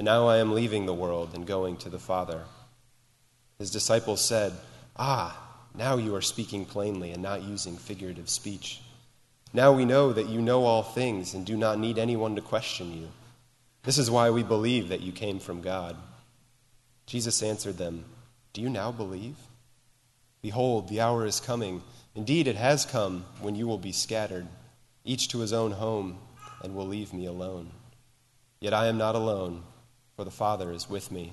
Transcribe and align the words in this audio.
And 0.00 0.06
now 0.06 0.28
I 0.28 0.38
am 0.38 0.54
leaving 0.54 0.86
the 0.86 0.94
world 0.94 1.34
and 1.34 1.46
going 1.46 1.76
to 1.76 1.90
the 1.90 1.98
Father. 1.98 2.44
His 3.58 3.70
disciples 3.70 4.24
said, 4.24 4.54
Ah, 4.96 5.38
now 5.74 5.98
you 5.98 6.14
are 6.14 6.22
speaking 6.22 6.64
plainly 6.64 7.10
and 7.10 7.22
not 7.22 7.42
using 7.42 7.76
figurative 7.76 8.30
speech. 8.30 8.80
Now 9.52 9.72
we 9.72 9.84
know 9.84 10.14
that 10.14 10.30
you 10.30 10.40
know 10.40 10.64
all 10.64 10.82
things 10.82 11.34
and 11.34 11.44
do 11.44 11.54
not 11.54 11.78
need 11.78 11.98
anyone 11.98 12.34
to 12.36 12.40
question 12.40 12.94
you. 12.94 13.08
This 13.82 13.98
is 13.98 14.10
why 14.10 14.30
we 14.30 14.42
believe 14.42 14.88
that 14.88 15.02
you 15.02 15.12
came 15.12 15.38
from 15.38 15.60
God. 15.60 15.96
Jesus 17.04 17.42
answered 17.42 17.76
them, 17.76 18.06
Do 18.54 18.62
you 18.62 18.70
now 18.70 18.90
believe? 18.92 19.36
Behold, 20.40 20.88
the 20.88 21.02
hour 21.02 21.26
is 21.26 21.40
coming. 21.40 21.82
Indeed, 22.14 22.48
it 22.48 22.56
has 22.56 22.86
come 22.86 23.26
when 23.42 23.54
you 23.54 23.66
will 23.66 23.76
be 23.76 23.92
scattered, 23.92 24.46
each 25.04 25.28
to 25.28 25.40
his 25.40 25.52
own 25.52 25.72
home, 25.72 26.16
and 26.64 26.74
will 26.74 26.86
leave 26.86 27.12
me 27.12 27.26
alone. 27.26 27.70
Yet 28.60 28.72
I 28.72 28.86
am 28.86 28.96
not 28.96 29.14
alone 29.14 29.64
for 30.20 30.24
the 30.24 30.30
Father 30.30 30.70
is 30.70 30.86
with 30.86 31.10
me. 31.10 31.32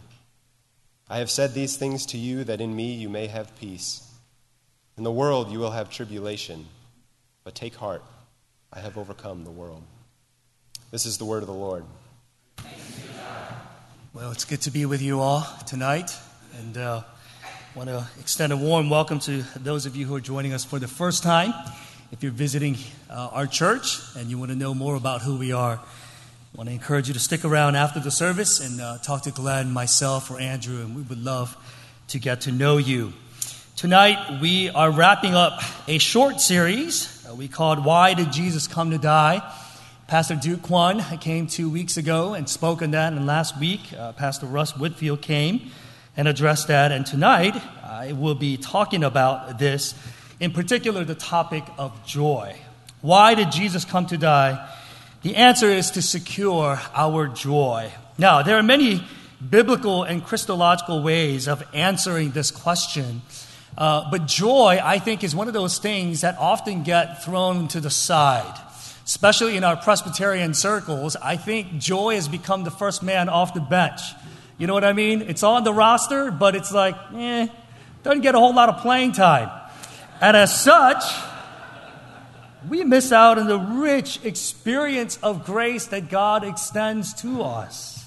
I 1.10 1.18
have 1.18 1.30
said 1.30 1.54
these 1.54 1.76
things 1.76 2.06
to 2.06 2.18
you 2.18 2.46
that 2.46 2.62
in 2.62 2.74
me 2.74 2.94
you 2.94 3.10
may 3.10 3.28
have 3.28 3.54
peace. 3.60 4.10
In 4.96 5.04
the 5.04 5.12
world 5.12 5.52
you 5.52 5.60
will 5.60 5.72
have 5.72 5.90
tribulation, 5.90 6.66
but 7.44 7.54
take 7.54 7.76
heart, 7.76 8.02
I 8.72 8.80
have 8.80 8.98
overcome 8.98 9.44
the 9.44 9.52
world. 9.52 9.84
This 10.90 11.06
is 11.06 11.18
the 11.18 11.26
word 11.26 11.44
of 11.44 11.48
the 11.48 11.54
Lord. 11.54 11.84
Well, 14.14 14.32
it's 14.32 14.46
good 14.46 14.62
to 14.62 14.72
be 14.72 14.86
with 14.86 15.02
you 15.02 15.20
all 15.20 15.46
tonight, 15.66 16.16
and 16.58 16.78
uh, 16.78 17.02
want 17.76 17.90
to 17.90 18.08
extend 18.22 18.54
a 18.54 18.58
warm 18.58 18.90
welcome 18.90 19.20
to 19.20 19.44
those 19.58 19.86
of 19.86 19.98
you 19.98 20.06
who 20.06 20.16
are 20.16 20.22
joining 20.22 20.54
us 20.54 20.64
for 20.64 20.80
the 20.80 20.88
first 20.88 21.24
time. 21.24 21.54
If 22.14 22.24
you're 22.24 22.32
visiting 22.32 22.78
uh, 23.10 23.32
our 23.34 23.48
church 23.48 24.00
and 24.16 24.30
you 24.30 24.38
want 24.38 24.52
to 24.52 24.58
know 24.58 24.74
more 24.74 24.96
about 24.96 25.24
who 25.24 25.36
we 25.36 25.52
are, 25.52 25.82
I 26.58 26.60
want 26.60 26.70
to 26.70 26.74
encourage 26.74 27.08
you 27.08 27.14
to 27.14 27.20
stick 27.20 27.46
around 27.46 27.76
after 27.76 28.00
the 28.00 28.10
service 28.10 28.60
and 28.60 28.82
uh, 28.82 28.98
talk 28.98 29.22
to 29.22 29.32
Glenn, 29.32 29.72
myself, 29.72 30.32
or 30.32 30.40
Andrew, 30.40 30.82
and 30.82 30.96
we 30.96 31.04
would 31.04 31.24
love 31.24 31.56
to 32.08 32.18
get 32.18 32.42
to 32.42 32.52
know 32.52 32.78
you. 32.78 33.14
Tonight, 33.76 34.40
we 34.42 34.72
are 34.72 34.90
wrapping 34.90 35.36
up 35.36 35.62
a 35.88 36.00
short 36.00 36.42
series 36.42 37.24
uh, 37.30 37.36
we 37.36 37.48
called 37.48 37.86
Why 37.86 38.16
Did 38.16 38.32
Jesus 38.32 38.66
Come 38.66 38.90
to 38.90 38.98
Die? 38.98 39.54
Pastor 40.08 40.34
Duke 40.34 40.62
Kwon 40.62 41.22
came 41.22 41.46
two 41.46 41.70
weeks 41.70 41.96
ago 41.96 42.34
and 42.34 42.50
spoke 42.50 42.82
on 42.82 42.90
that, 42.90 43.14
and 43.14 43.28
last 43.28 43.60
week, 43.60 43.94
uh, 43.96 44.14
Pastor 44.14 44.48
Russ 44.48 44.76
Whitfield 44.76 45.22
came 45.22 45.70
and 46.16 46.28
addressed 46.28 46.70
that. 46.70 46.92
And 46.92 47.06
tonight, 47.06 47.56
I 47.84 48.14
will 48.14 48.34
be 48.34 48.58
talking 48.58 49.04
about 49.04 49.60
this, 49.60 49.94
in 50.40 50.54
particular, 50.54 51.04
the 51.04 51.14
topic 51.14 51.66
of 51.78 52.04
joy. 52.04 52.56
Why 53.02 53.36
did 53.36 53.52
Jesus 53.52 53.86
come 53.86 54.08
to 54.08 54.18
die? 54.18 54.68
The 55.28 55.36
answer 55.36 55.70
is 55.70 55.92
to 55.92 56.02
secure 56.02 56.80
our 56.94 57.28
joy. 57.28 57.92
Now, 58.18 58.44
there 58.44 58.56
are 58.56 58.64
many 58.64 59.04
biblical 59.50 60.04
and 60.04 60.24
Christological 60.24 61.04
ways 61.04 61.50
of 61.50 61.62
answering 61.74 62.32
this 62.32 62.50
question. 62.50 63.24
Uh, 63.78 64.10
but 64.10 64.26
joy, 64.26 64.80
I 64.82 65.00
think, 65.00 65.26
is 65.26 65.36
one 65.36 65.50
of 65.50 65.54
those 65.54 65.80
things 65.80 66.22
that 66.22 66.38
often 66.38 66.84
get 66.84 67.26
thrown 67.26 67.68
to 67.68 67.82
the 67.82 67.90
side. 67.90 68.58
Especially 69.04 69.58
in 69.58 69.66
our 69.66 69.76
Presbyterian 69.76 70.54
circles, 70.54 71.18
I 71.18 71.36
think 71.36 71.78
joy 71.78 72.16
has 72.16 72.30
become 72.30 72.64
the 72.64 72.72
first 72.72 73.04
man 73.04 73.28
off 73.28 73.54
the 73.54 73.60
bench. 73.60 74.00
You 74.58 74.68
know 74.68 74.74
what 74.74 74.86
I 74.86 74.94
mean? 74.94 75.22
It's 75.24 75.44
on 75.44 75.66
the 75.66 75.74
roster, 75.74 76.32
but 76.32 76.56
it's 76.56 76.72
like, 76.72 76.96
eh, 77.14 77.48
doesn't 78.04 78.22
get 78.22 78.34
a 78.34 78.40
whole 78.40 78.56
lot 78.56 78.70
of 78.70 78.78
playing 78.78 79.12
time. 79.12 79.50
And 80.22 80.38
as 80.38 80.58
such, 80.58 81.04
we 82.70 82.84
miss 82.84 83.12
out 83.12 83.38
on 83.38 83.48
the 83.48 83.60
rich 83.60 84.20
experience 84.24 85.18
of 85.24 85.46
grace 85.46 85.88
that 85.88 86.10
God 86.10 86.44
extends 86.44 87.14
to 87.22 87.42
us. 87.44 88.06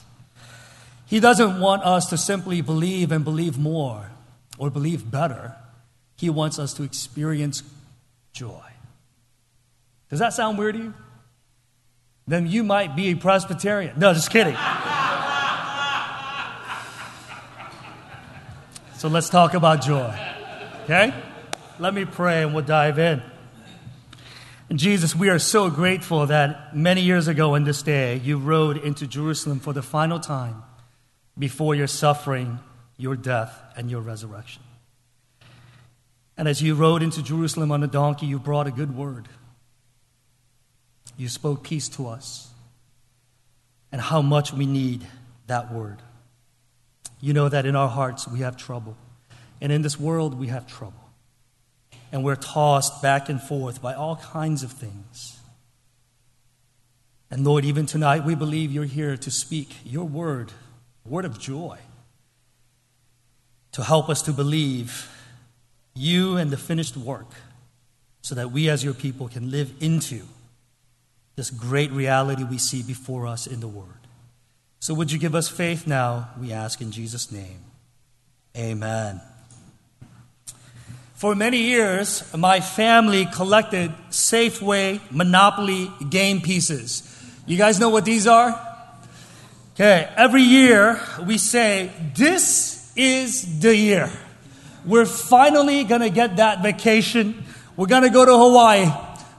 He 1.07 1.19
doesn't 1.21 1.61
want 1.61 1.83
us 1.83 2.11
to 2.11 2.17
simply 2.17 2.61
believe 2.61 3.11
and 3.11 3.25
believe 3.25 3.59
more 3.59 4.11
or 4.59 4.71
believe 4.71 5.11
better. 5.11 5.57
He 6.17 6.31
wants 6.31 6.59
us 6.59 6.75
to 6.75 6.83
experience 6.83 7.63
joy. 8.33 8.63
Does 10.09 10.19
that 10.19 10.33
sound 10.35 10.59
weird 10.59 10.75
to 10.75 10.83
you? 10.83 10.95
Then 12.27 12.47
you 12.47 12.63
might 12.63 12.95
be 12.95 13.09
a 13.09 13.15
Presbyterian. 13.17 13.99
No, 13.99 14.13
just 14.15 14.31
kidding. 14.31 14.55
so 18.99 19.09
let's 19.09 19.29
talk 19.29 19.55
about 19.55 19.83
joy. 19.83 20.17
Okay? 20.85 21.13
Let 21.81 21.95
me 21.95 22.05
pray 22.05 22.43
and 22.43 22.55
we'll 22.55 22.65
dive 22.65 22.99
in. 22.99 23.23
Jesus, 24.79 25.17
we 25.17 25.29
are 25.31 25.41
so 25.41 25.69
grateful 25.69 26.27
that 26.27 26.77
many 26.77 27.01
years 27.01 27.27
ago 27.27 27.57
in 27.57 27.65
this 27.65 27.83
day, 27.83 28.19
you 28.19 28.39
rode 28.39 28.77
into 28.77 29.05
Jerusalem 29.05 29.59
for 29.59 29.73
the 29.73 29.83
final 29.83 30.21
time 30.21 30.63
before 31.37 31.75
your 31.75 31.89
suffering, 31.89 32.61
your 32.97 33.17
death, 33.17 33.61
and 33.77 33.91
your 33.91 34.01
resurrection. 34.01 34.63
And 36.37 36.47
as 36.47 36.63
you 36.63 36.77
rode 36.77 37.03
into 37.03 37.21
Jerusalem 37.21 37.73
on 37.73 37.83
a 37.83 37.89
donkey, 37.89 38.27
you 38.27 38.39
brought 38.39 38.69
a 38.69 38.71
good 38.71 38.97
word. 38.97 39.29
You 41.17 41.29
spoke 41.29 41.65
peace 41.65 41.89
to 41.91 42.07
us, 42.07 42.49
and 43.91 44.01
how 44.01 44.23
much 44.23 44.53
we 44.53 44.67
need 44.67 45.05
that 45.49 45.73
word. 45.73 45.99
You 47.21 47.33
know 47.33 47.49
that 47.49 47.67
in 47.67 47.75
our 47.75 47.89
hearts 47.89 48.29
we 48.29 48.39
have 48.39 48.57
trouble, 48.57 48.97
and 49.61 49.73
in 49.73 49.83
this 49.83 49.99
world 49.99 50.39
we 50.39 50.47
have 50.47 50.69
trouble 50.69 51.10
and 52.13 52.25
we're 52.25 52.37
tossed 52.37 53.03
back 53.03 53.29
and 53.29 53.41
forth 53.41 53.81
by 53.81 53.95
all 53.95 54.17
kinds 54.17 54.63
of 54.63 54.73
things. 54.73 55.39
And 57.31 57.45
Lord, 57.45 57.65
even 57.65 57.87
tonight, 57.87 58.25
we 58.25 58.35
believe 58.35 58.73
you're 58.73 58.85
here 58.85 59.17
to 59.17 59.31
speak 59.31 59.77
your 59.85 60.05
word, 60.05 60.53
word 61.05 61.25
of 61.25 61.39
joy, 61.39 61.79
to 63.73 63.85
help 63.85 64.09
us 64.09 64.23
to 64.23 64.33
believe 64.33 65.09
you 65.95 66.37
and 66.37 66.51
the 66.51 66.57
finished 66.57 66.97
work 66.97 67.29
so 68.23 68.35
that 68.35 68.51
we 68.51 68.69
as 68.69 68.83
your 68.83 68.95
people 68.95 69.29
can 69.29 69.51
live 69.51 69.73
into 69.81 70.23
this 71.37 71.51
great 71.51 71.91
reality 71.93 72.45
we 72.45 72.59
see 72.59 72.83
before 72.83 73.27
us 73.27 73.47
in 73.47 73.61
the 73.61 73.69
word. 73.69 73.87
So, 74.81 74.95
would 74.95 75.13
you 75.13 75.19
give 75.19 75.35
us 75.35 75.49
faith 75.49 75.87
now? 75.87 76.31
We 76.41 76.53
ask 76.53 76.81
in 76.81 76.91
Jesus' 76.91 77.31
name. 77.31 77.61
Amen. 78.57 79.21
For 81.21 81.35
many 81.35 81.59
years, 81.59 82.25
my 82.35 82.61
family 82.61 83.27
collected 83.27 83.93
Safeway 84.11 85.03
Monopoly 85.11 85.93
game 86.09 86.41
pieces. 86.41 87.03
You 87.45 87.59
guys 87.59 87.79
know 87.79 87.91
what 87.91 88.07
these 88.07 88.27
are? 88.27 88.59
Okay, 89.75 90.09
every 90.17 90.41
year 90.41 90.99
we 91.27 91.37
say, 91.37 91.91
This 92.15 92.91
is 92.97 93.61
the 93.61 93.77
year. 93.77 94.11
We're 94.87 95.05
finally 95.05 95.85
gonna 95.85 96.09
get 96.09 96.37
that 96.37 96.63
vacation. 96.63 97.45
We're 97.77 97.87
gonna 97.87 98.09
go 98.09 98.25
to 98.25 98.33
Hawaii. 98.33 98.91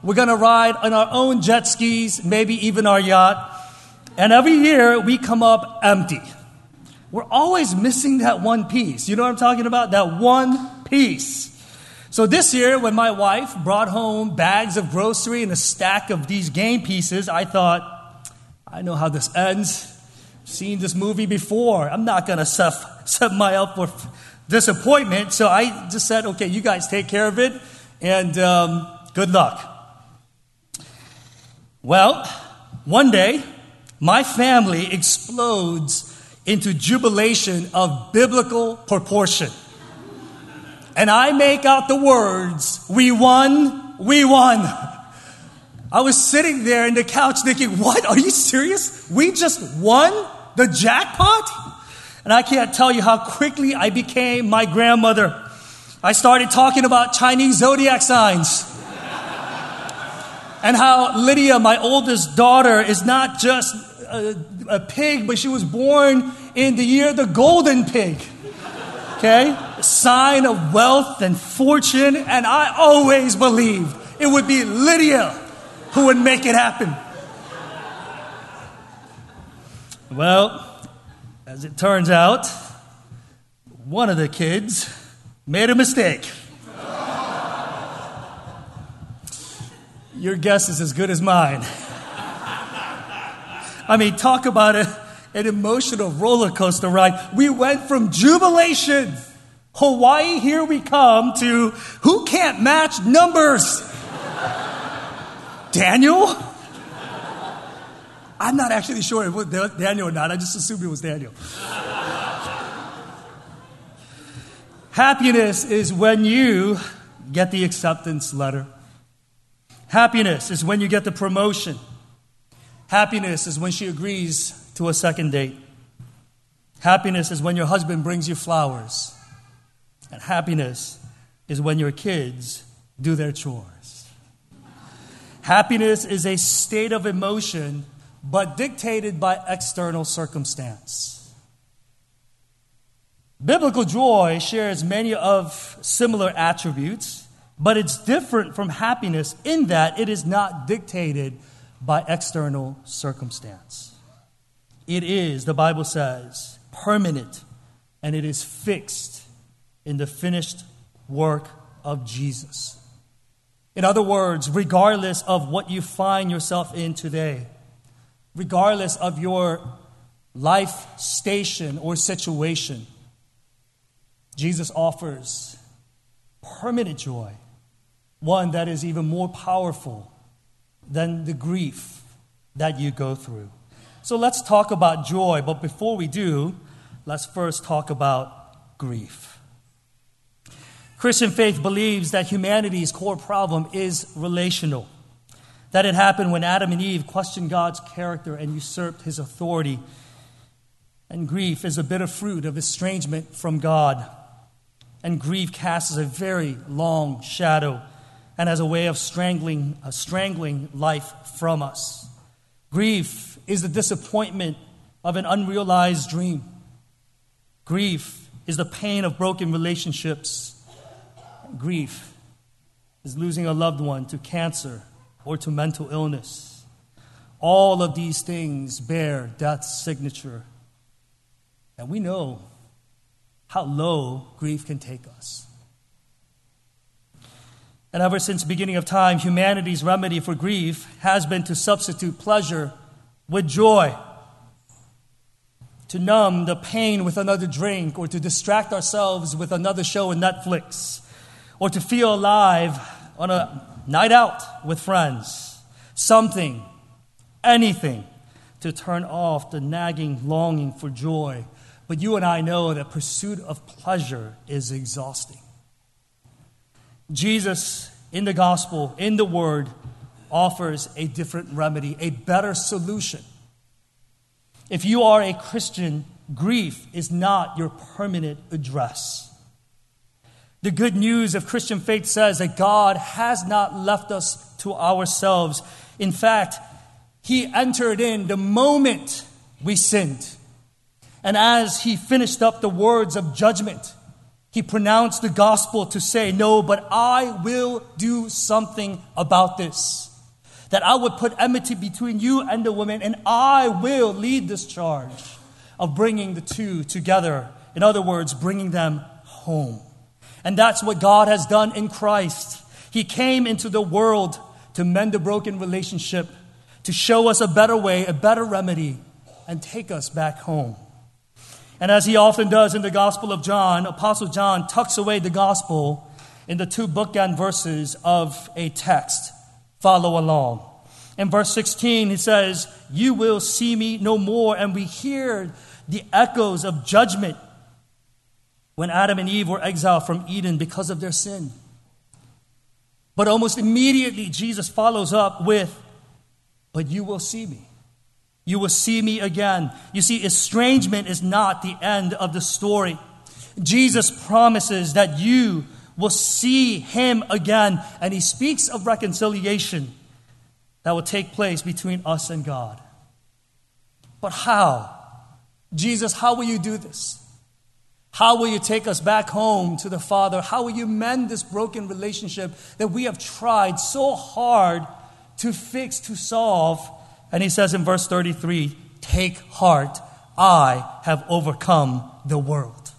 We're 0.04 0.14
gonna 0.14 0.36
ride 0.36 0.76
on 0.76 0.94
our 0.94 1.10
own 1.12 1.42
jet 1.42 1.66
skis, 1.66 2.24
maybe 2.24 2.68
even 2.68 2.86
our 2.86 3.00
yacht. 3.00 3.60
And 4.20 4.32
every 4.32 4.54
year 4.54 5.00
we 5.00 5.18
come 5.18 5.42
up 5.42 5.80
empty. 5.82 6.22
We're 7.12 7.26
always 7.32 7.74
missing 7.74 8.20
that 8.20 8.42
one 8.42 8.66
piece. 8.66 9.10
You 9.10 9.16
know 9.16 9.24
what 9.24 9.30
I'm 9.30 9.36
talking 9.38 9.66
about? 9.66 9.90
That 9.90 10.20
one 10.20 10.84
piece. 10.84 11.51
So 12.12 12.28
this 12.28 12.54
year, 12.54 12.78
when 12.78 12.94
my 12.94 13.12
wife 13.12 13.56
brought 13.64 13.88
home 13.88 14.36
bags 14.36 14.76
of 14.76 14.92
grocery 14.92 15.44
and 15.44 15.52
a 15.54 15.56
stack 15.56 16.10
of 16.10 16.28
these 16.28 16.50
game 16.50 16.84
pieces, 16.84 17.30
I 17.30 17.46
thought, 17.46 18.28
I 18.68 18.82
know 18.82 18.96
how 18.96 19.08
this 19.08 19.34
ends. 19.34 19.88
Seen 20.44 20.80
this 20.80 20.94
movie 20.94 21.26
before. 21.26 21.90
I'm 21.90 22.04
not 22.04 22.28
going 22.28 22.40
to 22.40 22.46
set, 22.46 22.74
set 23.06 23.34
my 23.34 23.56
up 23.56 23.76
for 23.76 23.90
disappointment. 24.50 25.32
So 25.32 25.48
I 25.48 25.88
just 25.90 26.06
said, 26.06 26.26
okay, 26.26 26.48
you 26.48 26.60
guys 26.60 26.90
take 26.90 27.08
care 27.08 27.28
of 27.28 27.40
it, 27.40 27.54
and 28.02 28.38
um, 28.38 28.86
good 29.14 29.30
luck. 29.30 29.66
Well, 31.82 32.26
one 32.84 33.12
day, 33.12 33.42
my 34.02 34.24
family 34.24 34.94
explodes 34.94 36.10
into 36.46 36.74
jubilation 36.74 37.70
of 37.74 38.12
biblical 38.12 38.76
proportion 38.76 39.50
and 40.96 41.10
I 41.10 41.32
make 41.32 41.66
out 41.66 41.88
the 41.88 41.96
words, 41.96 42.86
We 42.90 43.12
won, 43.12 43.98
we 43.98 44.26
won. 44.26 44.60
I 45.94 46.02
was 46.02 46.24
sitting 46.24 46.64
there 46.64 46.88
in 46.88 46.94
the 46.94 47.04
couch 47.04 47.40
thinking, 47.44 47.78
What? 47.78 48.06
Are 48.06 48.18
you 48.18 48.32
serious? 48.32 49.10
We 49.10 49.32
just 49.32 49.78
won? 49.78 50.12
The 50.56 50.68
jackpot? 50.68 51.50
And 52.24 52.34
I 52.34 52.44
can't 52.44 52.74
tell 52.74 52.92
you 52.92 53.02
how 53.02 53.18
quickly 53.18 53.74
I 53.74 53.90
became 53.90 54.50
my 54.50 54.66
grandmother. 54.66 55.50
I 56.04 56.14
started 56.14 56.52
talking 56.52 56.86
about 56.86 57.14
Chinese 57.14 57.60
zodiac 57.60 58.02
signs. 58.02 58.64
and 60.64 60.78
how 60.78 61.18
Lydia, 61.18 61.60
my 61.60 61.78
oldest 61.78 62.36
daughter, 62.36 62.82
is 62.82 63.04
not 63.04 63.40
just 63.40 63.76
a, 64.04 64.36
a, 64.68 64.80
pig, 64.80 65.26
but 65.26 65.38
she 65.38 65.48
was 65.48 65.64
born 65.64 66.32
in 66.54 66.76
the 66.76 66.84
year 66.84 67.14
the 67.14 67.26
golden 67.26 67.86
pig. 67.86 68.18
Okay? 69.18 69.56
Sign 69.84 70.46
of 70.46 70.74
wealth 70.74 71.22
and 71.22 71.38
fortune. 71.38 72.16
And 72.16 72.46
I 72.46 72.76
always 72.78 73.36
believed 73.36 73.96
it 74.20 74.28
would 74.28 74.48
be 74.48 74.64
Lydia 74.64 75.30
who 75.92 76.06
would 76.08 76.18
make 76.18 76.46
it 76.46 76.56
happen. 76.56 76.96
Well, 80.10 80.68
as 81.46 81.66
it 81.66 81.78
turns 81.78 82.10
out, 82.10 82.48
one 83.86 84.10
of 84.10 84.18
the 84.18 84.28
kids 84.28 84.90
made 85.48 85.70
a 85.70 85.76
mistake. 85.76 86.30
Your 90.18 90.36
guess 90.36 90.70
is 90.70 90.82
as 90.82 90.94
good 90.94 91.10
as 91.10 91.22
mine. 91.22 91.62
I 93.88 93.98
mean, 93.98 94.16
talk 94.16 94.46
about 94.46 94.76
a, 94.76 94.96
an 95.34 95.48
emotional 95.48 96.12
roller 96.12 96.52
coaster 96.52 96.88
ride. 96.88 97.36
We 97.36 97.50
went 97.50 97.82
from 97.88 98.12
jubilation, 98.12 99.14
Hawaii, 99.74 100.40
here 100.40 100.64
we 100.64 100.80
come, 100.80 101.34
to 101.40 101.70
who 102.02 102.26
can't 102.26 102.62
match 102.62 103.02
numbers? 103.06 103.82
Daniel? 105.72 106.36
I'm 108.40 108.58
not 108.58 108.72
actually 108.72 109.02
sure 109.02 109.24
if 109.24 109.30
it 109.30 109.36
was 109.36 109.72
Daniel 109.78 110.10
or 110.10 110.12
not. 110.12 110.32
I 110.32 110.36
just 110.36 110.56
assumed 110.56 110.84
it 110.84 110.88
was 110.88 111.02
Daniel. 111.02 111.32
Happiness 114.92 115.64
is 115.64 115.94
when 115.94 116.26
you 116.26 116.78
get 117.32 117.52
the 117.52 117.64
acceptance 117.64 118.34
letter. 118.34 118.68
Happiness 119.88 120.52
is 120.52 120.66
when 120.66 120.82
you 120.82 120.88
get 120.88 121.04
the 121.06 121.12
promotion. 121.12 121.78
Happiness 122.88 123.48
is 123.48 123.58
when 123.58 123.72
she 123.72 123.88
agrees 123.88 124.54
to 124.76 124.90
a 124.90 124.94
second 124.94 125.32
date. 125.32 125.56
Happiness 126.80 127.32
is 127.32 127.42
when 127.42 127.56
your 127.56 127.68
husband 127.68 128.04
brings 128.04 128.28
you 128.28 128.36
flowers. 128.36 129.14
And 130.12 130.22
happiness 130.22 131.00
is 131.48 131.62
when 131.62 131.80
your 131.80 131.92
kids 131.92 132.64
do 133.00 133.16
their 133.16 133.32
chores. 133.32 134.10
Happiness 135.42 136.06
is 136.06 136.26
a 136.26 136.38
state 136.38 136.92
of 136.92 137.06
emotion 137.06 137.86
but 138.24 138.58
dictated 138.58 139.20
by 139.20 139.40
external 139.48 140.06
circumstance. 140.06 141.34
Biblical 143.44 143.84
joy 143.84 144.38
shares 144.40 144.84
many 144.84 145.16
of 145.16 145.78
similar 145.82 146.32
attributes, 146.36 147.28
but 147.58 147.76
it's 147.76 147.98
different 147.98 148.56
from 148.56 148.70
happiness 148.70 149.36
in 149.44 149.68
that 149.68 150.00
it 150.00 150.10
is 150.10 150.26
not 150.26 150.68
dictated 150.68 151.40
by 151.82 152.06
external 152.08 152.78
circumstance. 152.84 153.96
It 154.86 155.04
is, 155.04 155.46
the 155.46 155.56
Bible 155.56 155.84
says, 155.84 156.60
permanent 156.72 157.44
and 158.04 158.16
it 158.16 158.26
is 158.26 158.44
fixed 158.44 159.21
in 159.86 159.98
the 159.98 160.08
finished 160.08 160.64
work 161.08 161.48
of 161.84 162.06
Jesus. 162.06 162.78
In 163.76 163.86
other 163.86 164.02
words, 164.02 164.50
regardless 164.50 165.22
of 165.24 165.50
what 165.50 165.70
you 165.70 165.82
find 165.82 166.30
yourself 166.30 166.76
in 166.76 166.94
today, 166.94 167.48
regardless 168.36 168.96
of 168.98 169.20
your 169.20 169.62
life 170.34 171.00
station 171.00 171.78
or 171.78 171.96
situation, 171.96 172.86
Jesus 174.36 174.72
offers 174.76 175.58
permanent 176.42 177.00
joy, 177.00 177.32
one 178.20 178.52
that 178.52 178.68
is 178.68 178.84
even 178.84 179.06
more 179.06 179.30
powerful 179.30 180.12
than 180.90 181.26
the 181.26 181.34
grief 181.34 182.02
that 182.56 182.80
you 182.80 182.92
go 182.92 183.16
through. 183.16 183.50
So 184.02 184.18
let's 184.18 184.42
talk 184.42 184.72
about 184.72 185.06
joy, 185.06 185.42
but 185.46 185.62
before 185.62 185.96
we 185.96 186.08
do, 186.08 186.56
let's 187.06 187.26
first 187.26 187.64
talk 187.64 187.90
about 187.90 188.78
grief. 188.78 189.41
Christian 191.02 191.32
faith 191.32 191.64
believes 191.64 192.12
that 192.12 192.28
humanity's 192.28 192.92
core 192.92 193.18
problem 193.18 193.68
is 193.74 194.06
relational 194.16 194.88
that 195.72 195.84
it 195.84 195.96
happened 195.96 196.32
when 196.32 196.44
Adam 196.44 196.72
and 196.72 196.80
Eve 196.80 197.08
questioned 197.08 197.50
God's 197.50 197.80
character 197.80 198.36
and 198.36 198.54
usurped 198.54 199.02
his 199.02 199.18
authority. 199.18 199.80
And 201.10 201.28
grief 201.28 201.66
is 201.66 201.80
a 201.80 201.84
bitter 201.84 202.06
fruit 202.06 202.46
of 202.46 202.56
estrangement 202.56 203.36
from 203.36 203.58
God. 203.58 204.08
And 205.02 205.20
grief 205.20 205.52
casts 205.52 205.98
a 205.98 206.04
very 206.04 206.56
long 206.70 207.24
shadow 207.24 207.82
and 208.38 208.48
has 208.48 208.60
a 208.60 208.66
way 208.68 208.86
of 208.86 208.96
strangling, 208.96 209.80
uh, 209.84 209.90
strangling 209.90 210.70
life 210.76 211.12
from 211.40 211.64
us. 211.64 212.08
Grief 212.70 213.40
is 213.48 213.64
the 213.64 213.68
disappointment 213.68 214.56
of 215.04 215.16
an 215.16 215.26
unrealized 215.26 216.12
dream. 216.12 216.44
Grief 217.66 218.30
is 218.46 218.58
the 218.58 218.66
pain 218.66 219.04
of 219.04 219.18
broken 219.18 219.52
relationships. 219.52 220.61
Grief 221.58 222.14
is 223.04 223.18
losing 223.18 223.46
a 223.46 223.54
loved 223.54 223.82
one 223.82 224.06
to 224.08 224.18
cancer 224.18 224.84
or 225.26 225.38
to 225.38 225.52
mental 225.52 225.90
illness. 225.90 226.66
All 227.40 227.82
of 227.82 227.96
these 227.96 228.22
things 228.22 228.80
bear 228.80 229.32
death's 229.38 229.84
signature. 229.84 230.44
And 231.78 231.90
we 231.90 232.00
know 232.00 232.42
how 233.48 233.64
low 233.64 234.28
grief 234.38 234.66
can 234.66 234.80
take 234.80 235.02
us. 235.18 235.48
And 237.94 238.02
ever 238.02 238.20
since 238.20 238.44
the 238.44 238.48
beginning 238.48 238.78
of 238.78 238.86
time, 238.86 239.20
humanity's 239.20 239.84
remedy 239.84 240.20
for 240.20 240.34
grief 240.34 240.88
has 241.00 241.26
been 241.26 241.44
to 241.44 241.56
substitute 241.56 242.20
pleasure 242.20 242.72
with 243.28 243.48
joy, 243.48 243.94
to 245.90 246.00
numb 246.00 246.46
the 246.46 246.56
pain 246.56 247.04
with 247.04 247.18
another 247.18 247.48
drink, 247.48 248.00
or 248.00 248.08
to 248.08 248.20
distract 248.20 248.72
ourselves 248.72 249.36
with 249.36 249.52
another 249.52 249.84
show 249.84 250.12
on 250.12 250.22
Netflix, 250.22 251.02
or 251.62 251.70
to 251.70 251.80
feel 251.80 252.12
alive 252.12 252.80
on 253.20 253.30
a 253.30 253.84
night 253.86 254.12
out 254.12 254.66
with 254.66 254.80
friends, 254.80 255.60
something, 255.94 256.66
anything 257.44 258.04
to 258.62 258.72
turn 258.72 259.04
off 259.04 259.52
the 259.52 259.62
nagging 259.62 260.28
longing 260.28 260.74
for 260.74 260.90
joy. 260.90 261.46
But 261.88 262.02
you 262.02 262.16
and 262.16 262.26
I 262.26 262.42
know 262.42 262.74
that 262.74 262.90
pursuit 262.90 263.40
of 263.42 263.68
pleasure 263.68 264.38
is 264.48 264.72
exhausting. 264.72 265.38
Jesus, 267.12 267.92
in 268.12 268.26
the 268.26 268.34
gospel, 268.34 268.96
in 268.98 269.18
the 269.18 269.26
word, 269.26 269.70
offers 270.32 270.90
a 270.98 271.06
different 271.06 271.50
remedy, 271.54 271.96
a 272.00 272.10
better 272.10 272.56
solution. 272.56 273.22
If 274.68 274.84
you 274.84 275.04
are 275.04 275.22
a 275.22 275.34
Christian, 275.34 276.06
grief 276.34 276.88
is 276.92 277.12
not 277.12 277.56
your 277.60 277.70
permanent 277.70 278.40
address. 278.50 279.31
The 280.64 280.70
good 280.70 280.96
news 280.96 281.34
of 281.34 281.48
Christian 281.48 281.80
faith 281.80 282.06
says 282.06 282.38
that 282.38 282.56
God 282.56 282.96
has 282.96 283.44
not 283.44 283.76
left 283.76 284.12
us 284.12 284.56
to 284.58 284.76
ourselves. 284.76 285.64
In 285.98 286.12
fact, 286.12 286.58
He 287.24 287.46
entered 287.46 288.00
in 288.00 288.28
the 288.28 288.38
moment 288.38 289.26
we 289.64 289.76
sinned. 289.76 290.36
And 291.24 291.36
as 291.36 291.82
He 291.82 291.96
finished 291.96 292.44
up 292.44 292.62
the 292.62 292.70
words 292.70 293.16
of 293.16 293.34
judgment, 293.34 293.96
He 294.52 294.62
pronounced 294.62 295.24
the 295.24 295.30
gospel 295.30 295.88
to 295.88 296.00
say, 296.00 296.32
No, 296.32 296.62
but 296.62 296.88
I 296.92 297.42
will 297.44 297.84
do 297.98 298.30
something 298.30 299.02
about 299.18 299.58
this. 299.58 300.16
That 300.70 300.86
I 300.86 300.94
would 300.94 301.14
put 301.14 301.34
enmity 301.40 301.74
between 301.74 302.20
you 302.20 302.48
and 302.48 302.64
the 302.64 302.72
woman, 302.72 303.02
and 303.02 303.16
I 303.26 303.68
will 303.68 304.14
lead 304.14 304.48
this 304.48 304.68
charge 304.68 305.38
of 305.80 305.96
bringing 305.96 306.36
the 306.36 306.42
two 306.42 306.84
together. 306.84 307.50
In 307.76 307.82
other 307.82 308.02
words, 308.04 308.36
bringing 308.36 308.70
them 308.70 309.02
home. 309.24 309.82
And 310.44 310.58
that's 310.58 310.84
what 310.84 311.00
God 311.00 311.28
has 311.28 311.46
done 311.46 311.76
in 311.76 311.88
Christ. 311.88 312.64
He 312.92 313.04
came 313.04 313.48
into 313.48 313.70
the 313.70 313.82
world 313.82 314.40
to 314.74 314.84
mend 314.84 315.16
a 315.16 315.20
broken 315.20 315.60
relationship, 315.60 316.28
to 316.84 316.92
show 316.92 317.28
us 317.28 317.42
a 317.42 317.48
better 317.48 317.78
way, 317.78 318.06
a 318.06 318.14
better 318.14 318.44
remedy, 318.44 318.98
and 319.48 319.62
take 319.62 319.92
us 319.92 320.10
back 320.10 320.40
home. 320.40 320.76
And 321.80 321.92
as 321.92 322.06
he 322.06 322.16
often 322.16 322.50
does 322.50 322.76
in 322.76 322.84
the 322.84 322.92
Gospel 322.92 323.32
of 323.32 323.44
John, 323.44 323.86
Apostle 323.86 324.28
John 324.28 324.68
tucks 324.68 324.98
away 324.98 325.20
the 325.20 325.32
gospel 325.32 326.08
in 326.48 326.58
the 326.58 326.66
two 326.66 326.88
bookend 326.88 327.38
verses 327.38 327.96
of 328.04 328.50
a 328.56 328.70
text. 328.70 329.34
Follow 329.80 330.20
along. 330.20 330.68
In 331.18 331.30
verse 331.30 331.52
16, 331.54 332.10
he 332.10 332.18
says, 332.18 332.68
You 332.92 333.14
will 333.14 333.40
see 333.40 333.76
me 333.76 333.98
no 333.98 334.18
more. 334.18 334.56
And 334.56 334.76
we 334.76 334.84
hear 334.84 335.54
the 335.88 336.04
echoes 336.14 336.64
of 336.64 336.86
judgment 336.86 337.38
when 338.76 338.90
Adam 338.90 339.20
and 339.20 339.30
Eve 339.30 339.48
were 339.50 339.62
exiled 339.62 340.06
from 340.06 340.26
Eden 340.28 340.58
because 340.58 340.90
of 340.90 341.00
their 341.00 341.12
sin. 341.12 341.52
But 343.16 343.28
almost 343.28 343.58
immediately, 343.58 344.28
Jesus 344.30 344.70
follows 344.70 345.14
up 345.14 345.44
with, 345.46 345.78
But 346.74 346.88
you 346.88 347.04
will 347.04 347.20
see 347.20 347.46
me. 347.46 347.68
you 348.46 348.58
will 348.58 348.70
see 348.70 349.02
me 349.02 349.20
again. 349.20 349.72
You 349.94 350.02
see, 350.02 350.24
estrangement 350.26 351.08
is 351.08 351.22
not 351.22 351.62
the 351.62 351.76
end 351.82 352.14
of 352.14 352.34
the 352.34 352.42
story. 352.42 352.98
Jesus 353.62 354.10
promises 354.26 354.94
that 354.94 355.20
you 355.20 355.66
will 355.98 356.10
see 356.10 356.80
him 356.80 357.24
again, 357.30 357.82
and 358.00 358.14
he 358.14 358.20
speaks 358.20 358.68
of 358.68 358.88
reconciliation 358.88 359.94
that 360.84 360.94
will 360.94 361.04
take 361.04 361.34
place 361.34 361.62
between 361.62 362.02
us 362.06 362.30
and 362.32 362.44
God. 362.44 362.82
But 364.22 364.32
how? 364.32 364.90
Jesus, 365.76 366.14
how 366.14 366.36
will 366.36 366.46
you 366.46 366.58
do 366.58 366.78
this? 366.78 367.21
How 368.12 368.38
will 368.38 368.48
you 368.48 368.60
take 368.60 368.88
us 368.88 369.00
back 369.00 369.30
home 369.30 369.78
to 369.78 369.90
the 369.90 370.00
Father? 370.00 370.42
How 370.42 370.64
will 370.64 370.72
you 370.72 370.86
mend 370.86 371.30
this 371.30 371.44
broken 371.44 371.88
relationship 371.88 372.52
that 372.78 372.90
we 372.90 373.06
have 373.06 373.18
tried 373.18 373.80
so 373.80 374.16
hard 374.16 374.86
to 375.38 375.54
fix, 375.54 376.00
to 376.02 376.16
solve? 376.16 376.80
And 377.32 377.42
he 377.42 377.50
says 377.50 377.74
in 377.74 377.86
verse 377.86 378.08
33 378.08 378.76
Take 379.00 379.38
heart, 379.38 379.98
I 380.38 381.00
have 381.04 381.24
overcome 381.30 382.12
the 382.26 382.38
world. 382.38 382.92